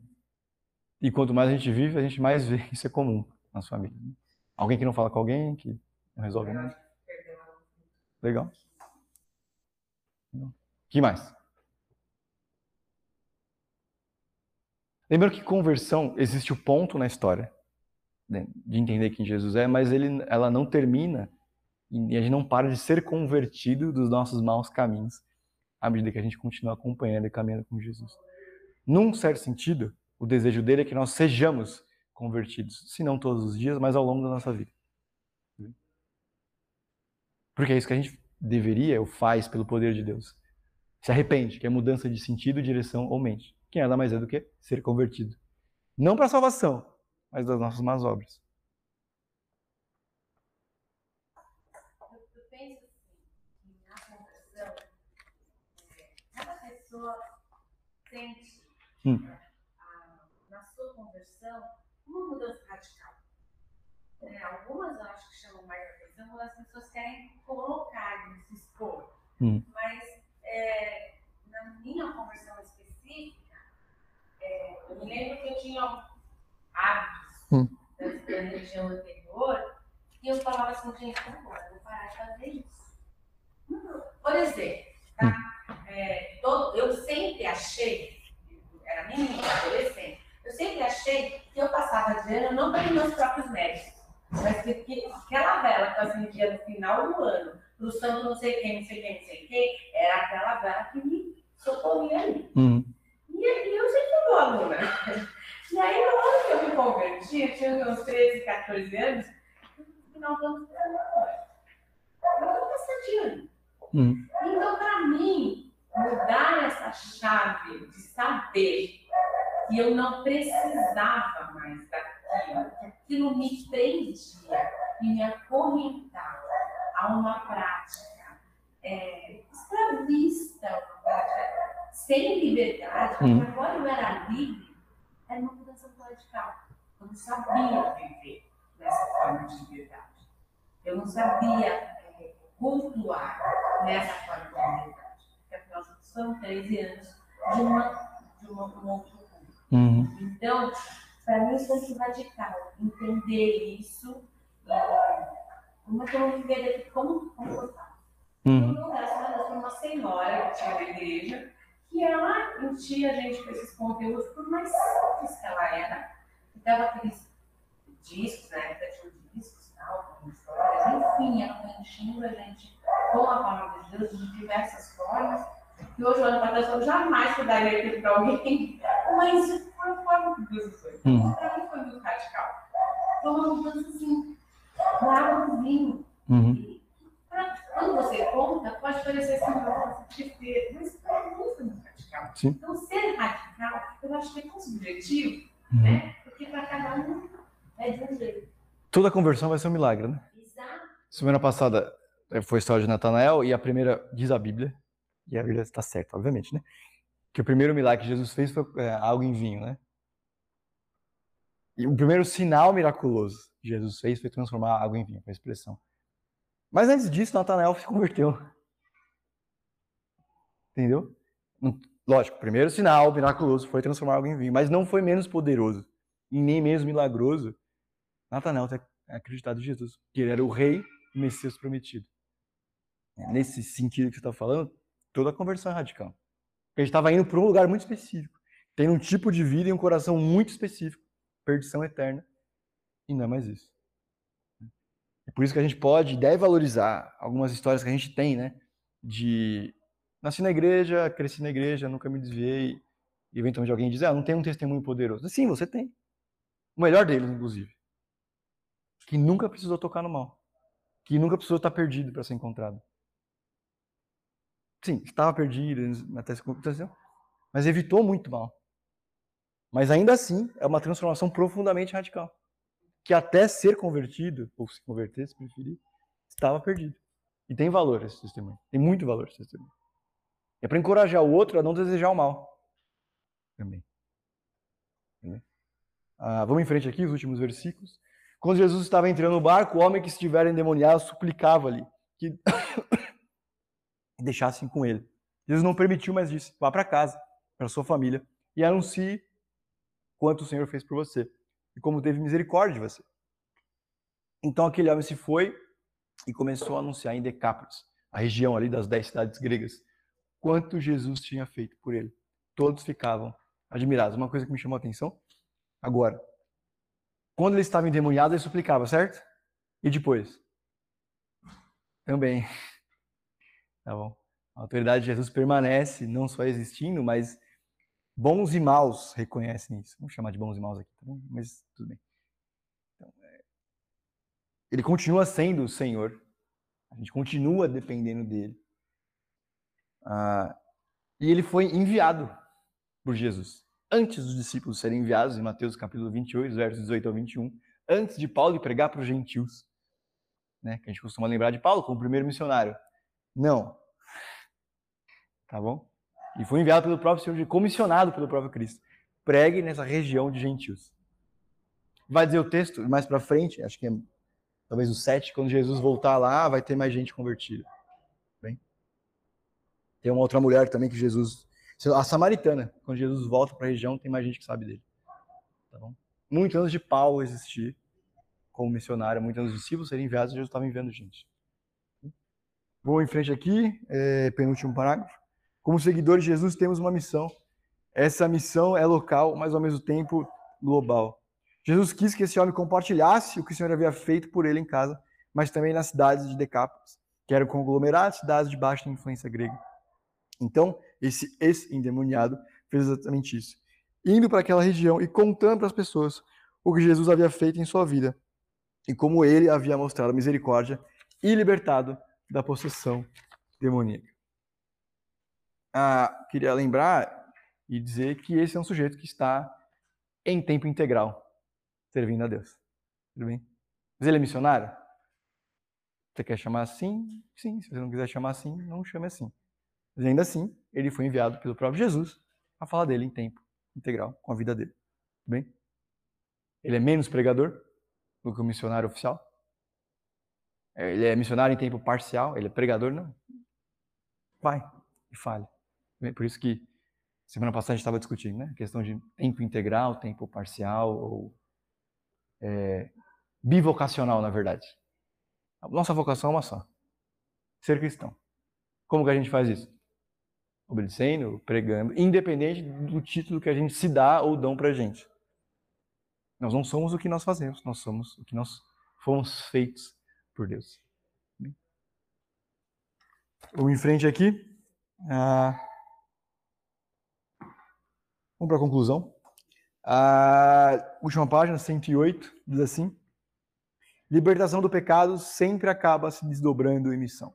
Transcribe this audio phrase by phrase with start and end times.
[1.01, 3.61] E quanto mais a gente vive, a gente mais vê que isso é comum na
[3.61, 3.97] família.
[3.97, 4.11] Né?
[4.57, 5.79] Alguém que não fala com alguém, que
[6.15, 6.77] não resolve nada.
[8.21, 8.51] Legal.
[10.89, 11.33] que mais?
[15.09, 17.51] Lembrando que conversão existe o ponto na história
[18.27, 21.29] né, de entender quem Jesus é, mas ele, ela não termina
[21.91, 25.21] e a gente não para de ser convertido dos nossos maus caminhos
[25.79, 28.11] à medida que a gente continua acompanhando e caminhando com Jesus.
[28.85, 33.57] Num certo sentido, o desejo dele é que nós sejamos convertidos, se não todos os
[33.57, 34.71] dias, mas ao longo da nossa vida.
[37.55, 40.35] Porque é isso que a gente deveria ou faz pelo poder de Deus.
[41.01, 43.55] Se arrepende, que é mudança de sentido, direção ou mente.
[43.69, 45.35] Que nada mais é do que ser convertido.
[45.97, 46.85] Não para a salvação,
[47.31, 48.41] mas das nossas más obras.
[52.35, 54.75] Eu penso assim, na conversão,
[56.33, 57.15] cada pessoa
[58.09, 58.52] sente
[59.05, 59.27] hum.
[59.79, 61.63] a, na sua conversão
[62.07, 63.13] uma mudança radical.
[64.21, 69.13] É, algumas eu acho que chamam mais atenção quando as pessoas querem colocar, se expor.
[69.41, 69.63] Hum.
[69.73, 73.55] Mas é, na minha conversão específica,
[74.41, 76.07] é, eu me lembro que eu tinha
[76.73, 77.67] hábitos hum.
[77.97, 79.83] da, da religião anterior
[80.21, 82.97] e eu falava assim, gente, embora, vou parar de fazer isso.
[84.21, 85.27] Por exemplo, tá?
[85.27, 85.73] Hum.
[85.87, 88.12] É, todo, eu sempre achei
[88.93, 93.49] era menina, adolescente, eu sempre achei que eu passava de ano não pelos meus próprios
[93.51, 93.93] méritos,
[94.31, 98.35] mas que, que aquela vela que eu acendia no final do ano, pro santo não
[98.35, 102.51] sei quem, não sei quem, não sei quem, era aquela vela que me socorria ali.
[102.55, 102.85] Uhum.
[103.29, 104.77] E, e eu sempre fui boa aluna.
[105.71, 109.25] E aí, na hora que eu me converti, eu tinha uns 13, 14 anos,
[109.77, 110.91] no final do ano, eu
[112.41, 113.49] não passar de ano.
[113.93, 114.27] Uhum.
[114.43, 115.62] Então, para mim,
[115.95, 118.99] mudar essa chave de saber
[119.67, 124.71] que eu não precisava mais daquilo, que aquilo me prendia
[125.01, 126.41] e me acorrentava
[126.95, 128.37] a uma prática
[128.83, 133.41] é, escravista, uma prática sem liberdade, porque Hum.
[133.47, 134.75] agora eu era livre,
[135.29, 136.53] era uma mudança radical.
[136.99, 140.03] Eu não sabia viver nessa forma de liberdade.
[140.83, 143.39] Eu não sabia é, cultuar
[143.85, 145.27] nessa forma de verdade.
[145.41, 147.07] Porque afinal são 13 anos
[147.55, 147.89] de, uma,
[148.41, 149.63] de uma, um outro público.
[149.71, 150.35] Uhum.
[150.35, 150.71] Então,
[151.25, 152.73] para mim, isso é radical.
[152.79, 154.23] Entender isso.
[155.85, 157.97] como é que eu vou viver como comportar?
[158.45, 158.73] Uhum.
[158.73, 161.53] No caso, uma senhora que tinha da igreja,
[161.89, 166.11] que ela enchia a gente com esses conteúdos, por mais simples que ela era.
[166.55, 167.31] E dava aqueles
[168.03, 172.77] discos, na época tinha discos, tal, com histórias, enfim, ela foi enchendo a gente
[173.11, 175.45] com a palavra de Deus de diversas formas.
[175.97, 178.81] E hoje, olhando para Deus, eu jamais daria aquilo para alguém,
[179.15, 180.99] mas isso foi a forma que Deus foi.
[181.05, 181.17] Uhum.
[181.19, 182.69] Isso para mim foi muito radical.
[183.21, 184.37] Foi uma mudança assim,
[185.01, 186.05] na água do vinho.
[186.29, 186.79] Uhum.
[187.73, 192.31] Quando você conta, pode parecer assim, nossa, que mas para mim foi muito radical.
[192.35, 192.47] Sim.
[192.49, 195.81] Então, ser radical, eu acho que é tão subjetivo, uhum.
[195.81, 196.15] né?
[196.23, 197.29] Porque para cada um
[197.77, 198.47] é de um jeito.
[198.91, 200.21] Toda conversão vai ser um milagre, né?
[200.35, 200.87] Exato.
[201.09, 201.95] Semana passada
[202.31, 204.73] eh, foi a história de Natanael e a primeira, diz a Bíblia,
[205.27, 206.61] e a Bíblia está certa, obviamente, né?
[207.31, 209.77] Que o primeiro milagre que Jesus fez foi é, água em vinho, né?
[211.77, 215.33] E o primeiro sinal miraculoso que Jesus fez foi transformar água em vinho, com a
[215.33, 215.79] expressão.
[216.71, 218.37] Mas antes disso, Natanael se converteu.
[220.71, 221.15] Entendeu?
[222.05, 225.85] Lógico, o primeiro sinal miraculoso foi transformar água em vinho, mas não foi menos poderoso
[226.31, 227.55] e nem menos milagroso
[228.33, 230.83] Natanael ter acreditado em Jesus, que ele era o rei
[231.13, 232.05] e Messias prometido.
[233.17, 234.73] É, nesse sentido que você está falando,
[235.11, 236.09] toda a conversão é radical.
[236.09, 238.39] Porque a gente estava indo para um lugar muito específico,
[238.75, 241.03] tem um tipo de vida e um coração muito específico,
[241.45, 242.25] perdição eterna,
[243.07, 243.71] e não é mais isso.
[245.27, 248.13] É por isso que a gente pode e deve valorizar algumas histórias que a gente
[248.13, 248.59] tem, né?
[249.01, 249.73] De
[250.21, 252.81] nasci na igreja, cresci na igreja, nunca me desviei,
[253.33, 255.27] e eventualmente alguém diz, ah, não tem um testemunho poderoso.
[255.29, 255.93] Sim, você tem.
[256.75, 257.72] O melhor deles, inclusive.
[259.13, 260.41] Que nunca precisou tocar no mal.
[261.05, 262.81] Que nunca precisou estar perdido para ser encontrado.
[264.83, 265.83] Sim, estava perdido,
[266.17, 266.41] até se
[267.53, 268.51] mas evitou muito mal.
[269.71, 272.35] Mas ainda assim, é uma transformação profundamente radical
[273.03, 275.79] que até ser convertido, ou se converter, se preferir,
[276.27, 276.95] estava perdido.
[277.47, 278.57] E tem valor esse testemunho.
[278.71, 279.71] Tem muito valor esse testemunho.
[280.59, 282.51] É para encorajar o outro a não desejar o mal.
[283.57, 283.85] Também.
[286.17, 288.01] Ah, vamos em frente aqui, os últimos versículos.
[288.43, 291.87] Quando Jesus estava entrando no barco, o homem que estivera endemoniado suplicava ali
[292.19, 292.37] que
[294.21, 295.09] deixassem com ele.
[295.47, 297.17] Jesus não permitiu, mas disse: vá para casa,
[297.57, 298.21] para sua família,
[298.53, 299.23] e anuncie
[300.19, 301.25] quanto o Senhor fez por você
[301.73, 303.01] e como teve misericórdia de você.
[304.43, 305.57] Então aquele homem se foi
[306.27, 309.81] e começou a anunciar em Decápolis, a região ali das dez cidades gregas,
[310.41, 312.13] quanto Jesus tinha feito por ele.
[312.57, 313.33] Todos ficavam
[313.69, 314.17] admirados.
[314.17, 315.17] Uma coisa que me chamou a atenção,
[315.81, 316.21] agora,
[317.35, 319.21] quando ele estava endemoniado, ele suplicava, certo?
[319.81, 320.39] E depois?
[322.05, 322.43] Também.
[323.85, 324.15] Tá bom.
[324.55, 327.37] A autoridade de Jesus permanece não só existindo, mas
[328.15, 329.95] Bons e maus reconhecem isso.
[329.99, 331.19] Vamos chamar de bons e maus aqui, tá bom?
[331.31, 331.99] Mas tudo bem.
[332.95, 333.43] Então, é...
[334.71, 336.21] Ele continua sendo o Senhor.
[336.91, 338.55] A gente continua dependendo dele.
[340.05, 340.55] Ah,
[341.19, 342.29] e ele foi enviado
[343.03, 343.62] por Jesus.
[343.95, 347.55] Antes dos discípulos serem enviados, em Mateus capítulo 28, versos 18 ao 21,
[347.87, 349.67] antes de Paulo pregar para os gentios,
[350.63, 352.75] né, que a gente costuma lembrar de Paulo como primeiro missionário.
[353.35, 353.77] Não.
[355.47, 355.87] Tá bom?
[356.39, 358.81] E foi enviado pelo próprio Senhor, comissionado pelo próprio Cristo.
[359.23, 360.91] Pregue nessa região de gentios.
[362.09, 363.91] Vai dizer o texto mais para frente, acho que é
[364.67, 367.63] talvez o 7, quando Jesus voltar lá, vai ter mais gente convertida.
[368.41, 368.59] Bem?
[370.01, 371.47] Tem uma outra mulher também que Jesus.
[371.91, 374.83] A samaritana, quando Jesus volta para a região, tem mais gente que sabe dele.
[375.71, 375.93] Tá bom?
[376.29, 377.75] Muito antes de Paulo existir
[378.51, 381.27] como missionário, muitos anos de discípulos serem enviados, Jesus estava enviando gente.
[382.83, 385.13] Vou em frente aqui, é, penúltimo parágrafo.
[385.63, 387.31] Como seguidores de Jesus, temos uma missão.
[387.93, 390.27] Essa missão é local, mas ao mesmo tempo
[390.61, 391.19] global.
[391.65, 394.65] Jesus quis que esse homem compartilhasse o que o Senhor havia feito por ele em
[394.65, 395.01] casa,
[395.33, 399.57] mas também nas cidades de Decápolis, que eram conglomerados, cidades de baixa influência grega.
[400.41, 402.37] Então, esse ex-endemoniado
[402.69, 403.55] fez exatamente isso.
[404.05, 406.21] Indo para aquela região e contando para as pessoas
[406.63, 408.17] o que Jesus havia feito em sua vida
[408.87, 410.79] e como ele havia mostrado misericórdia
[411.21, 411.97] e libertado
[412.29, 413.05] da possessão
[413.61, 414.13] demoníaca
[415.73, 417.33] ah, queria lembrar
[417.67, 419.51] e dizer que esse é um sujeito que está
[420.23, 421.25] em tempo integral,
[421.89, 422.57] servindo a Deus.
[423.13, 423.45] Tudo bem?
[423.99, 424.71] Mas ele é missionário?
[426.13, 427.23] Você quer chamar assim?
[427.35, 427.59] Sim.
[427.61, 429.31] Se você não quiser chamar assim, não chame assim.
[429.95, 432.19] Mas ainda assim, ele foi enviado pelo próprio Jesus
[432.59, 433.41] a falar dele em tempo
[433.75, 434.71] integral, com a vida dele.
[435.23, 435.53] Tudo bem?
[436.63, 437.61] Ele é menos pregador
[438.23, 439.19] do que o missionário oficial?
[440.75, 443.13] Ele é missionário em tempo parcial, ele é pregador, não.
[444.41, 444.59] Vai
[445.11, 445.45] e fale.
[446.15, 446.67] Por isso que
[447.27, 448.49] semana passada a gente estava discutindo, né?
[448.51, 451.35] A questão de tempo integral, tempo parcial ou
[452.41, 452.91] é,
[453.41, 454.65] bivocacional, na verdade.
[455.61, 456.67] A nossa vocação é uma só:
[457.61, 458.15] ser cristão.
[458.87, 459.72] Como que a gente faz isso?
[460.73, 465.07] Obedecendo, pregando, independente do título que a gente se dá ou dão pra gente.
[466.39, 468.59] Nós não somos o que nós fazemos, nós somos o que nós
[469.03, 469.95] fomos feitos
[470.33, 470.81] por Deus.
[473.53, 474.51] Vamos em frente aqui.
[475.11, 475.59] Ah,
[478.39, 479.13] vamos para a conclusão.
[479.83, 482.97] A última página, 108, diz assim:
[484.09, 487.31] Libertação do pecado sempre acaba se desdobrando em missão.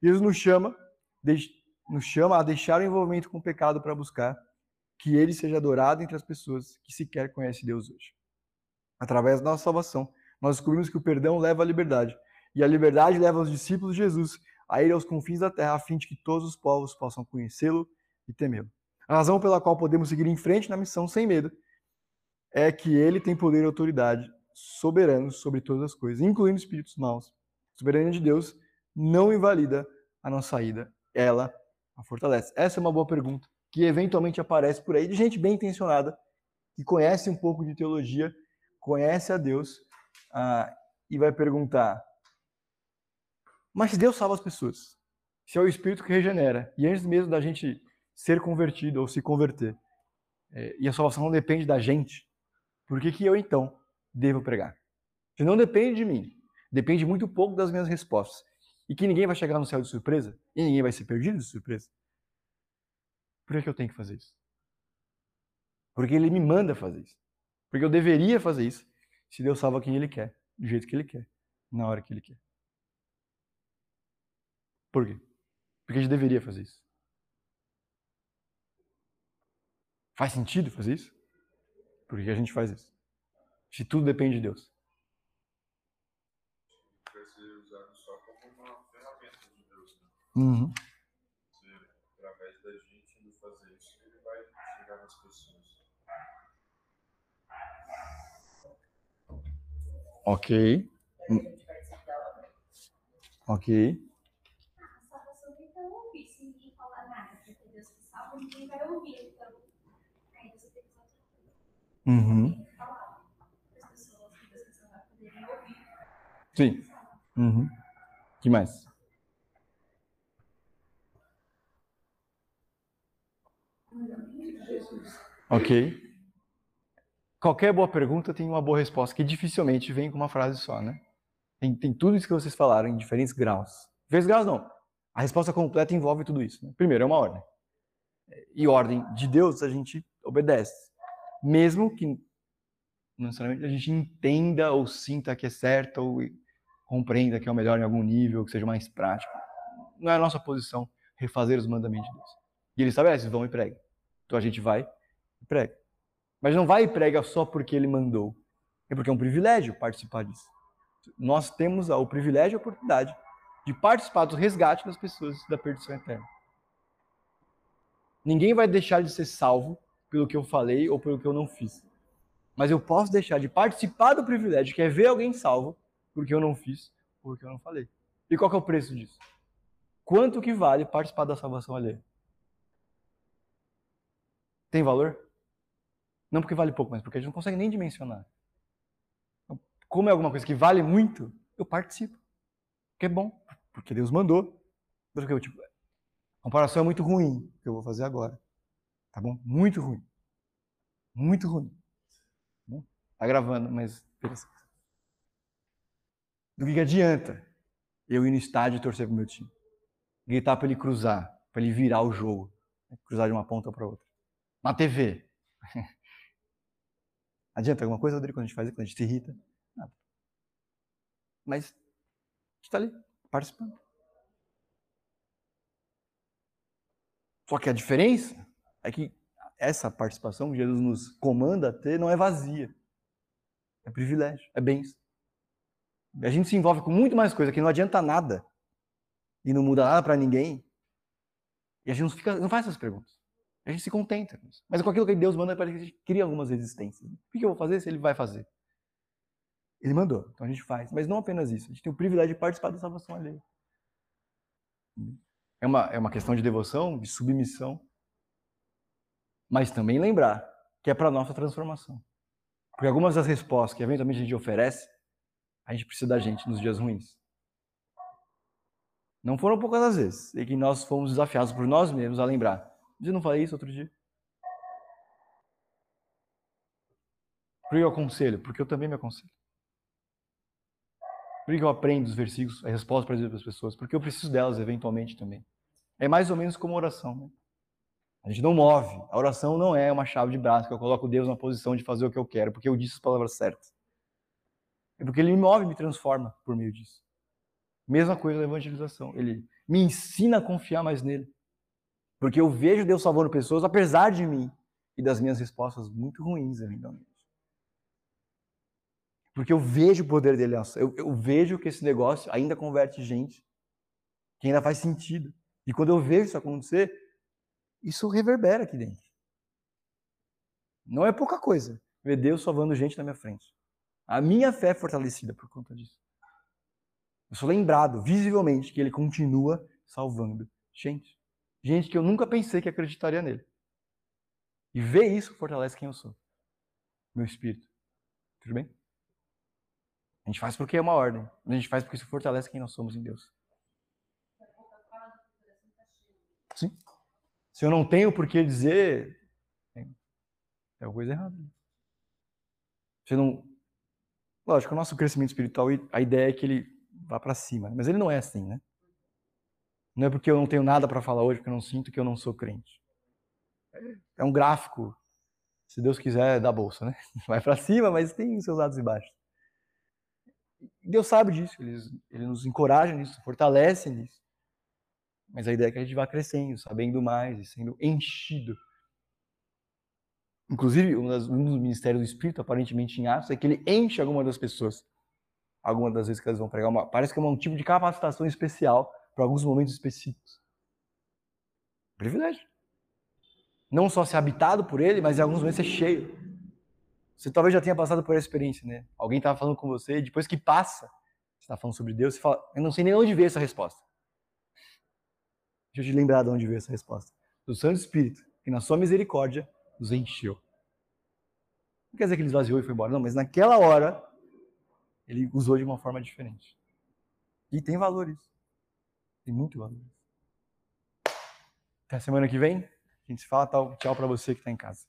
[0.00, 0.76] Jesus nos chama,
[1.88, 4.36] nos chama a deixar o envolvimento com o pecado para buscar
[4.98, 8.14] que ele seja adorado entre as pessoas que sequer conhecem Deus hoje.
[8.98, 12.16] Através da nossa salvação, nós descobrimos que o perdão leva à liberdade,
[12.54, 15.78] e a liberdade leva os discípulos de Jesus a ir aos confins da terra, a
[15.78, 17.88] fim de que todos os povos possam conhecê-lo
[18.26, 18.70] e temê-lo.
[19.06, 21.52] A razão pela qual podemos seguir em frente na missão sem medo
[22.52, 27.28] é que ele tem poder e autoridade soberanos sobre todas as coisas, incluindo espíritos maus.
[27.28, 28.56] A soberania de Deus
[28.94, 29.86] não invalida
[30.22, 31.54] a nossa saída, ela
[31.96, 32.52] a fortalece.
[32.56, 36.16] Essa é uma boa pergunta que eventualmente aparece por aí de gente bem intencionada
[36.74, 38.34] que conhece um pouco de teologia,
[38.78, 39.80] conhece a Deus
[40.32, 40.72] ah,
[41.10, 42.02] e vai perguntar:
[43.72, 44.96] mas se Deus salva as pessoas,
[45.46, 47.80] se é o Espírito que regenera, e antes mesmo da gente
[48.14, 49.76] ser convertido ou se converter,
[50.52, 52.26] é, e a salvação não depende da gente,
[52.86, 53.78] por que, que eu então
[54.14, 54.76] devo pregar?
[55.36, 56.32] Se não depende de mim,
[56.72, 58.42] depende muito pouco das minhas respostas,
[58.88, 61.44] e que ninguém vai chegar no céu de surpresa, e ninguém vai ser perdido de
[61.44, 61.88] surpresa,
[63.46, 64.34] por que, eu tenho que fazer isso?
[65.94, 67.16] Porque ele me manda fazer isso.
[67.70, 68.86] Porque eu deveria fazer isso
[69.30, 71.26] se Deus salva quem ele quer, do jeito que ele quer,
[71.70, 72.38] na hora que ele quer.
[74.90, 75.14] Por quê?
[75.86, 76.82] Porque a gente deveria fazer isso.
[80.16, 81.14] Faz sentido fazer isso?
[82.08, 82.90] Por que a gente faz isso?
[83.70, 84.72] Se tudo depende de Deus.
[87.12, 90.00] Vai ser usado só como uma ferramenta de Deus.
[90.00, 90.08] Né?
[90.36, 90.72] Uhum.
[91.50, 91.66] Se,
[92.18, 94.36] através da gente indo fazer isso, ele vai
[94.78, 95.82] chegar nas pessoas.
[100.24, 100.90] Ok.
[103.46, 104.06] Ok.
[108.38, 109.32] ninguém vai ouvir.
[109.34, 109.48] Então,
[110.40, 112.66] aí você tem que fazer Uhum.
[112.76, 113.20] falar
[113.78, 115.76] para as pessoas que as pessoas não poderiam ouvir.
[116.54, 116.84] Sim.
[117.36, 117.68] Uhum.
[118.40, 118.86] que mais?
[125.50, 126.00] Ok.
[127.40, 131.00] Qualquer boa pergunta tem uma boa resposta, que dificilmente vem com uma frase só, né?
[131.60, 133.70] Tem, tem tudo isso que vocês falaram em diferentes graus.
[134.04, 134.68] Diferentes graus não.
[135.14, 136.64] A resposta completa envolve tudo isso.
[136.64, 136.72] Né?
[136.76, 137.42] Primeiro, é uma ordem
[138.54, 140.74] e ordem de Deus, a gente obedece.
[141.42, 146.20] Mesmo que não necessariamente a gente entenda ou sinta que é certo ou
[146.84, 149.32] compreenda que é o melhor em algum nível, que seja mais prático.
[149.98, 152.30] Não é a nossa posição refazer os mandamentos de Deus.
[152.76, 153.76] E ele estabelece, vão e prega.
[154.24, 154.86] Então a gente vai
[155.46, 155.76] prega.
[156.40, 158.36] Mas não vai e prega só porque ele mandou.
[158.88, 160.48] É porque é um privilégio participar disso.
[161.18, 163.16] Nós temos o privilégio e a oportunidade
[163.66, 166.24] de participar do resgate das pessoas da perdição eterna.
[168.24, 169.78] Ninguém vai deixar de ser salvo
[170.10, 171.84] pelo que eu falei ou pelo que eu não fiz.
[172.56, 175.76] Mas eu posso deixar de participar do privilégio, que é ver alguém salvo,
[176.14, 176.92] porque eu não fiz
[177.22, 177.88] porque eu não falei.
[178.30, 179.18] E qual é o preço disso?
[180.04, 182.00] Quanto que vale participar da salvação alheia?
[184.70, 185.18] Tem valor?
[186.30, 188.26] Não porque vale pouco, mas porque a gente não consegue nem dimensionar.
[189.44, 189.58] Então,
[189.88, 192.18] como é alguma coisa que vale muito, eu participo.
[192.92, 193.30] Porque é bom,
[193.72, 194.60] porque Deus mandou.
[195.12, 195.60] Porque eu, tipo,
[196.42, 198.38] comparação é muito ruim que eu vou fazer agora.
[199.12, 199.38] Tá bom?
[199.44, 200.04] Muito ruim.
[201.14, 201.74] Muito ruim.
[202.68, 202.76] Tá,
[203.18, 204.04] tá gravando, mas.
[206.56, 207.44] Do que, que adianta
[208.08, 209.50] eu ir no estádio e torcer pro meu time?
[210.26, 212.52] Gritar para ele cruzar, para ele virar o jogo.
[212.90, 212.98] Né?
[213.04, 214.04] Cruzar de uma ponta para outra.
[214.62, 215.26] Na TV.
[217.56, 219.34] Adianta alguma coisa, Rodrigo, quando a gente faz quando a gente se irrita?
[219.74, 219.90] Nada.
[221.42, 221.74] Mas
[222.60, 222.92] está ali,
[223.30, 223.80] participando.
[227.48, 228.46] Só que a diferença
[228.82, 229.10] é que
[229.56, 232.74] essa participação que Jesus nos comanda a ter não é vazia.
[233.86, 234.94] É privilégio, é bênção.
[236.22, 238.44] A gente se envolve com muito mais coisa que não adianta nada
[239.42, 240.62] e não muda nada para ninguém.
[241.86, 243.18] E a gente não, fica, não faz essas perguntas.
[243.66, 244.40] A gente se contenta.
[244.68, 247.10] Mas com aquilo que Deus manda, parece que a gente cria algumas resistências.
[247.10, 248.46] O que eu vou fazer se ele vai fazer?
[249.80, 250.92] Ele mandou, então a gente faz.
[250.92, 253.42] Mas não apenas isso, a gente tem o privilégio de participar da salvação alheia.
[255.60, 257.84] É uma, é uma questão de devoção, de submissão,
[259.50, 260.48] mas também lembrar
[260.82, 262.02] que é para nossa transformação.
[262.70, 264.88] Porque algumas das respostas que eventualmente a gente oferece,
[265.66, 267.16] a gente precisa da gente nos dias ruins.
[269.24, 272.75] Não foram poucas as vezes em que nós fomos desafiados por nós mesmos a lembrar.
[273.00, 273.90] Eu não falei isso outro dia?
[277.62, 278.38] Por que eu aconselho?
[278.40, 279.30] Porque eu também me aconselho.
[281.44, 283.76] Por que eu aprendo os versículos, a resposta para dizer para as pessoas?
[283.76, 285.44] Porque eu preciso delas eventualmente também.
[285.98, 287.14] É mais ou menos como oração.
[287.14, 287.30] Né?
[288.24, 288.94] A gente não move.
[289.10, 291.84] A oração não é uma chave de braço que eu coloco Deus na posição de
[291.84, 293.72] fazer o que eu quero, porque eu disse as palavras certas.
[294.98, 297.00] É porque Ele me move me transforma por meio disso.
[297.86, 299.14] Mesma coisa na evangelização.
[299.14, 301.32] Ele me ensina a confiar mais nele.
[302.18, 304.50] Porque eu vejo Deus salvando pessoas apesar de mim
[304.96, 307.14] e das minhas respostas muito ruins eventualmente.
[309.34, 310.56] Porque eu vejo o poder dele.
[310.76, 313.44] Eu, eu vejo que esse negócio ainda converte gente,
[314.40, 315.32] que ainda faz sentido.
[315.66, 316.90] E quando eu vejo isso acontecer,
[317.82, 319.04] isso reverbera aqui dentro.
[320.86, 323.54] Não é pouca coisa ver Deus salvando gente na minha frente.
[324.06, 326.00] A minha fé é fortalecida por conta disso.
[327.28, 331.18] Eu sou lembrado visivelmente que ele continua salvando gente.
[331.66, 333.44] Gente que eu nunca pensei que acreditaria nele.
[334.72, 336.16] E ver isso fortalece quem eu sou.
[337.12, 337.66] Meu espírito.
[338.40, 338.72] Tudo bem?
[340.24, 341.28] A gente faz porque é uma ordem.
[341.44, 343.34] A gente faz porque isso fortalece quem nós somos em Deus.
[346.54, 346.70] Sim.
[347.52, 349.20] Se eu não tenho por que dizer,
[349.74, 351.36] é alguma coisa errada.
[353.04, 353.44] Você não.
[354.46, 356.64] Lógico, o nosso crescimento espiritual, a ideia é que ele
[357.08, 357.68] vá para cima.
[357.70, 358.60] Mas ele não é assim, né?
[359.96, 361.98] Não é porque eu não tenho nada para falar hoje, porque eu não sinto que
[361.98, 362.80] eu não sou crente.
[364.18, 364.94] É um gráfico,
[365.66, 366.94] se Deus quiser, da bolsa, né?
[367.26, 369.10] Vai para cima, mas tem seus lados e baixos.
[370.82, 371.78] Deus sabe disso, ele,
[372.10, 374.20] ele nos encoraja nisso, fortalece nisso.
[375.28, 378.56] Mas a ideia é que a gente vá crescendo, sabendo mais e sendo enchido.
[380.48, 384.00] Inclusive, um, das, um dos ministérios do Espírito, aparentemente em Atos, é que ele enche
[384.00, 384.84] alguma das pessoas.
[385.62, 388.24] Algumas das vezes que elas vão pregar, uma, parece que é um tipo de capacitação
[388.24, 390.38] especial para alguns momentos específicos.
[391.96, 392.46] Privilégio.
[393.70, 396.14] Não só ser habitado por ele, mas em alguns momentos ser cheio.
[397.16, 398.86] Você talvez já tenha passado por essa experiência, né?
[398.98, 400.86] Alguém estava falando com você, e depois que passa,
[401.38, 403.80] você está falando sobre Deus, você fala, eu não sei nem onde ver essa resposta.
[405.74, 407.10] Deixa eu te lembrar de onde veio essa resposta.
[407.46, 409.48] Do Santo Espírito, que na sua misericórdia
[409.80, 410.34] nos encheu.
[411.90, 414.06] Não quer dizer que ele esvaziou e foi embora, não, mas naquela hora
[415.08, 416.58] ele usou de uma forma diferente.
[417.50, 418.35] E tem valor isso.
[419.26, 419.82] Tem muito valor.
[421.88, 422.58] Até semana que vem.
[422.58, 423.76] A gente se fala.
[423.76, 424.86] Tchau para você que está em casa.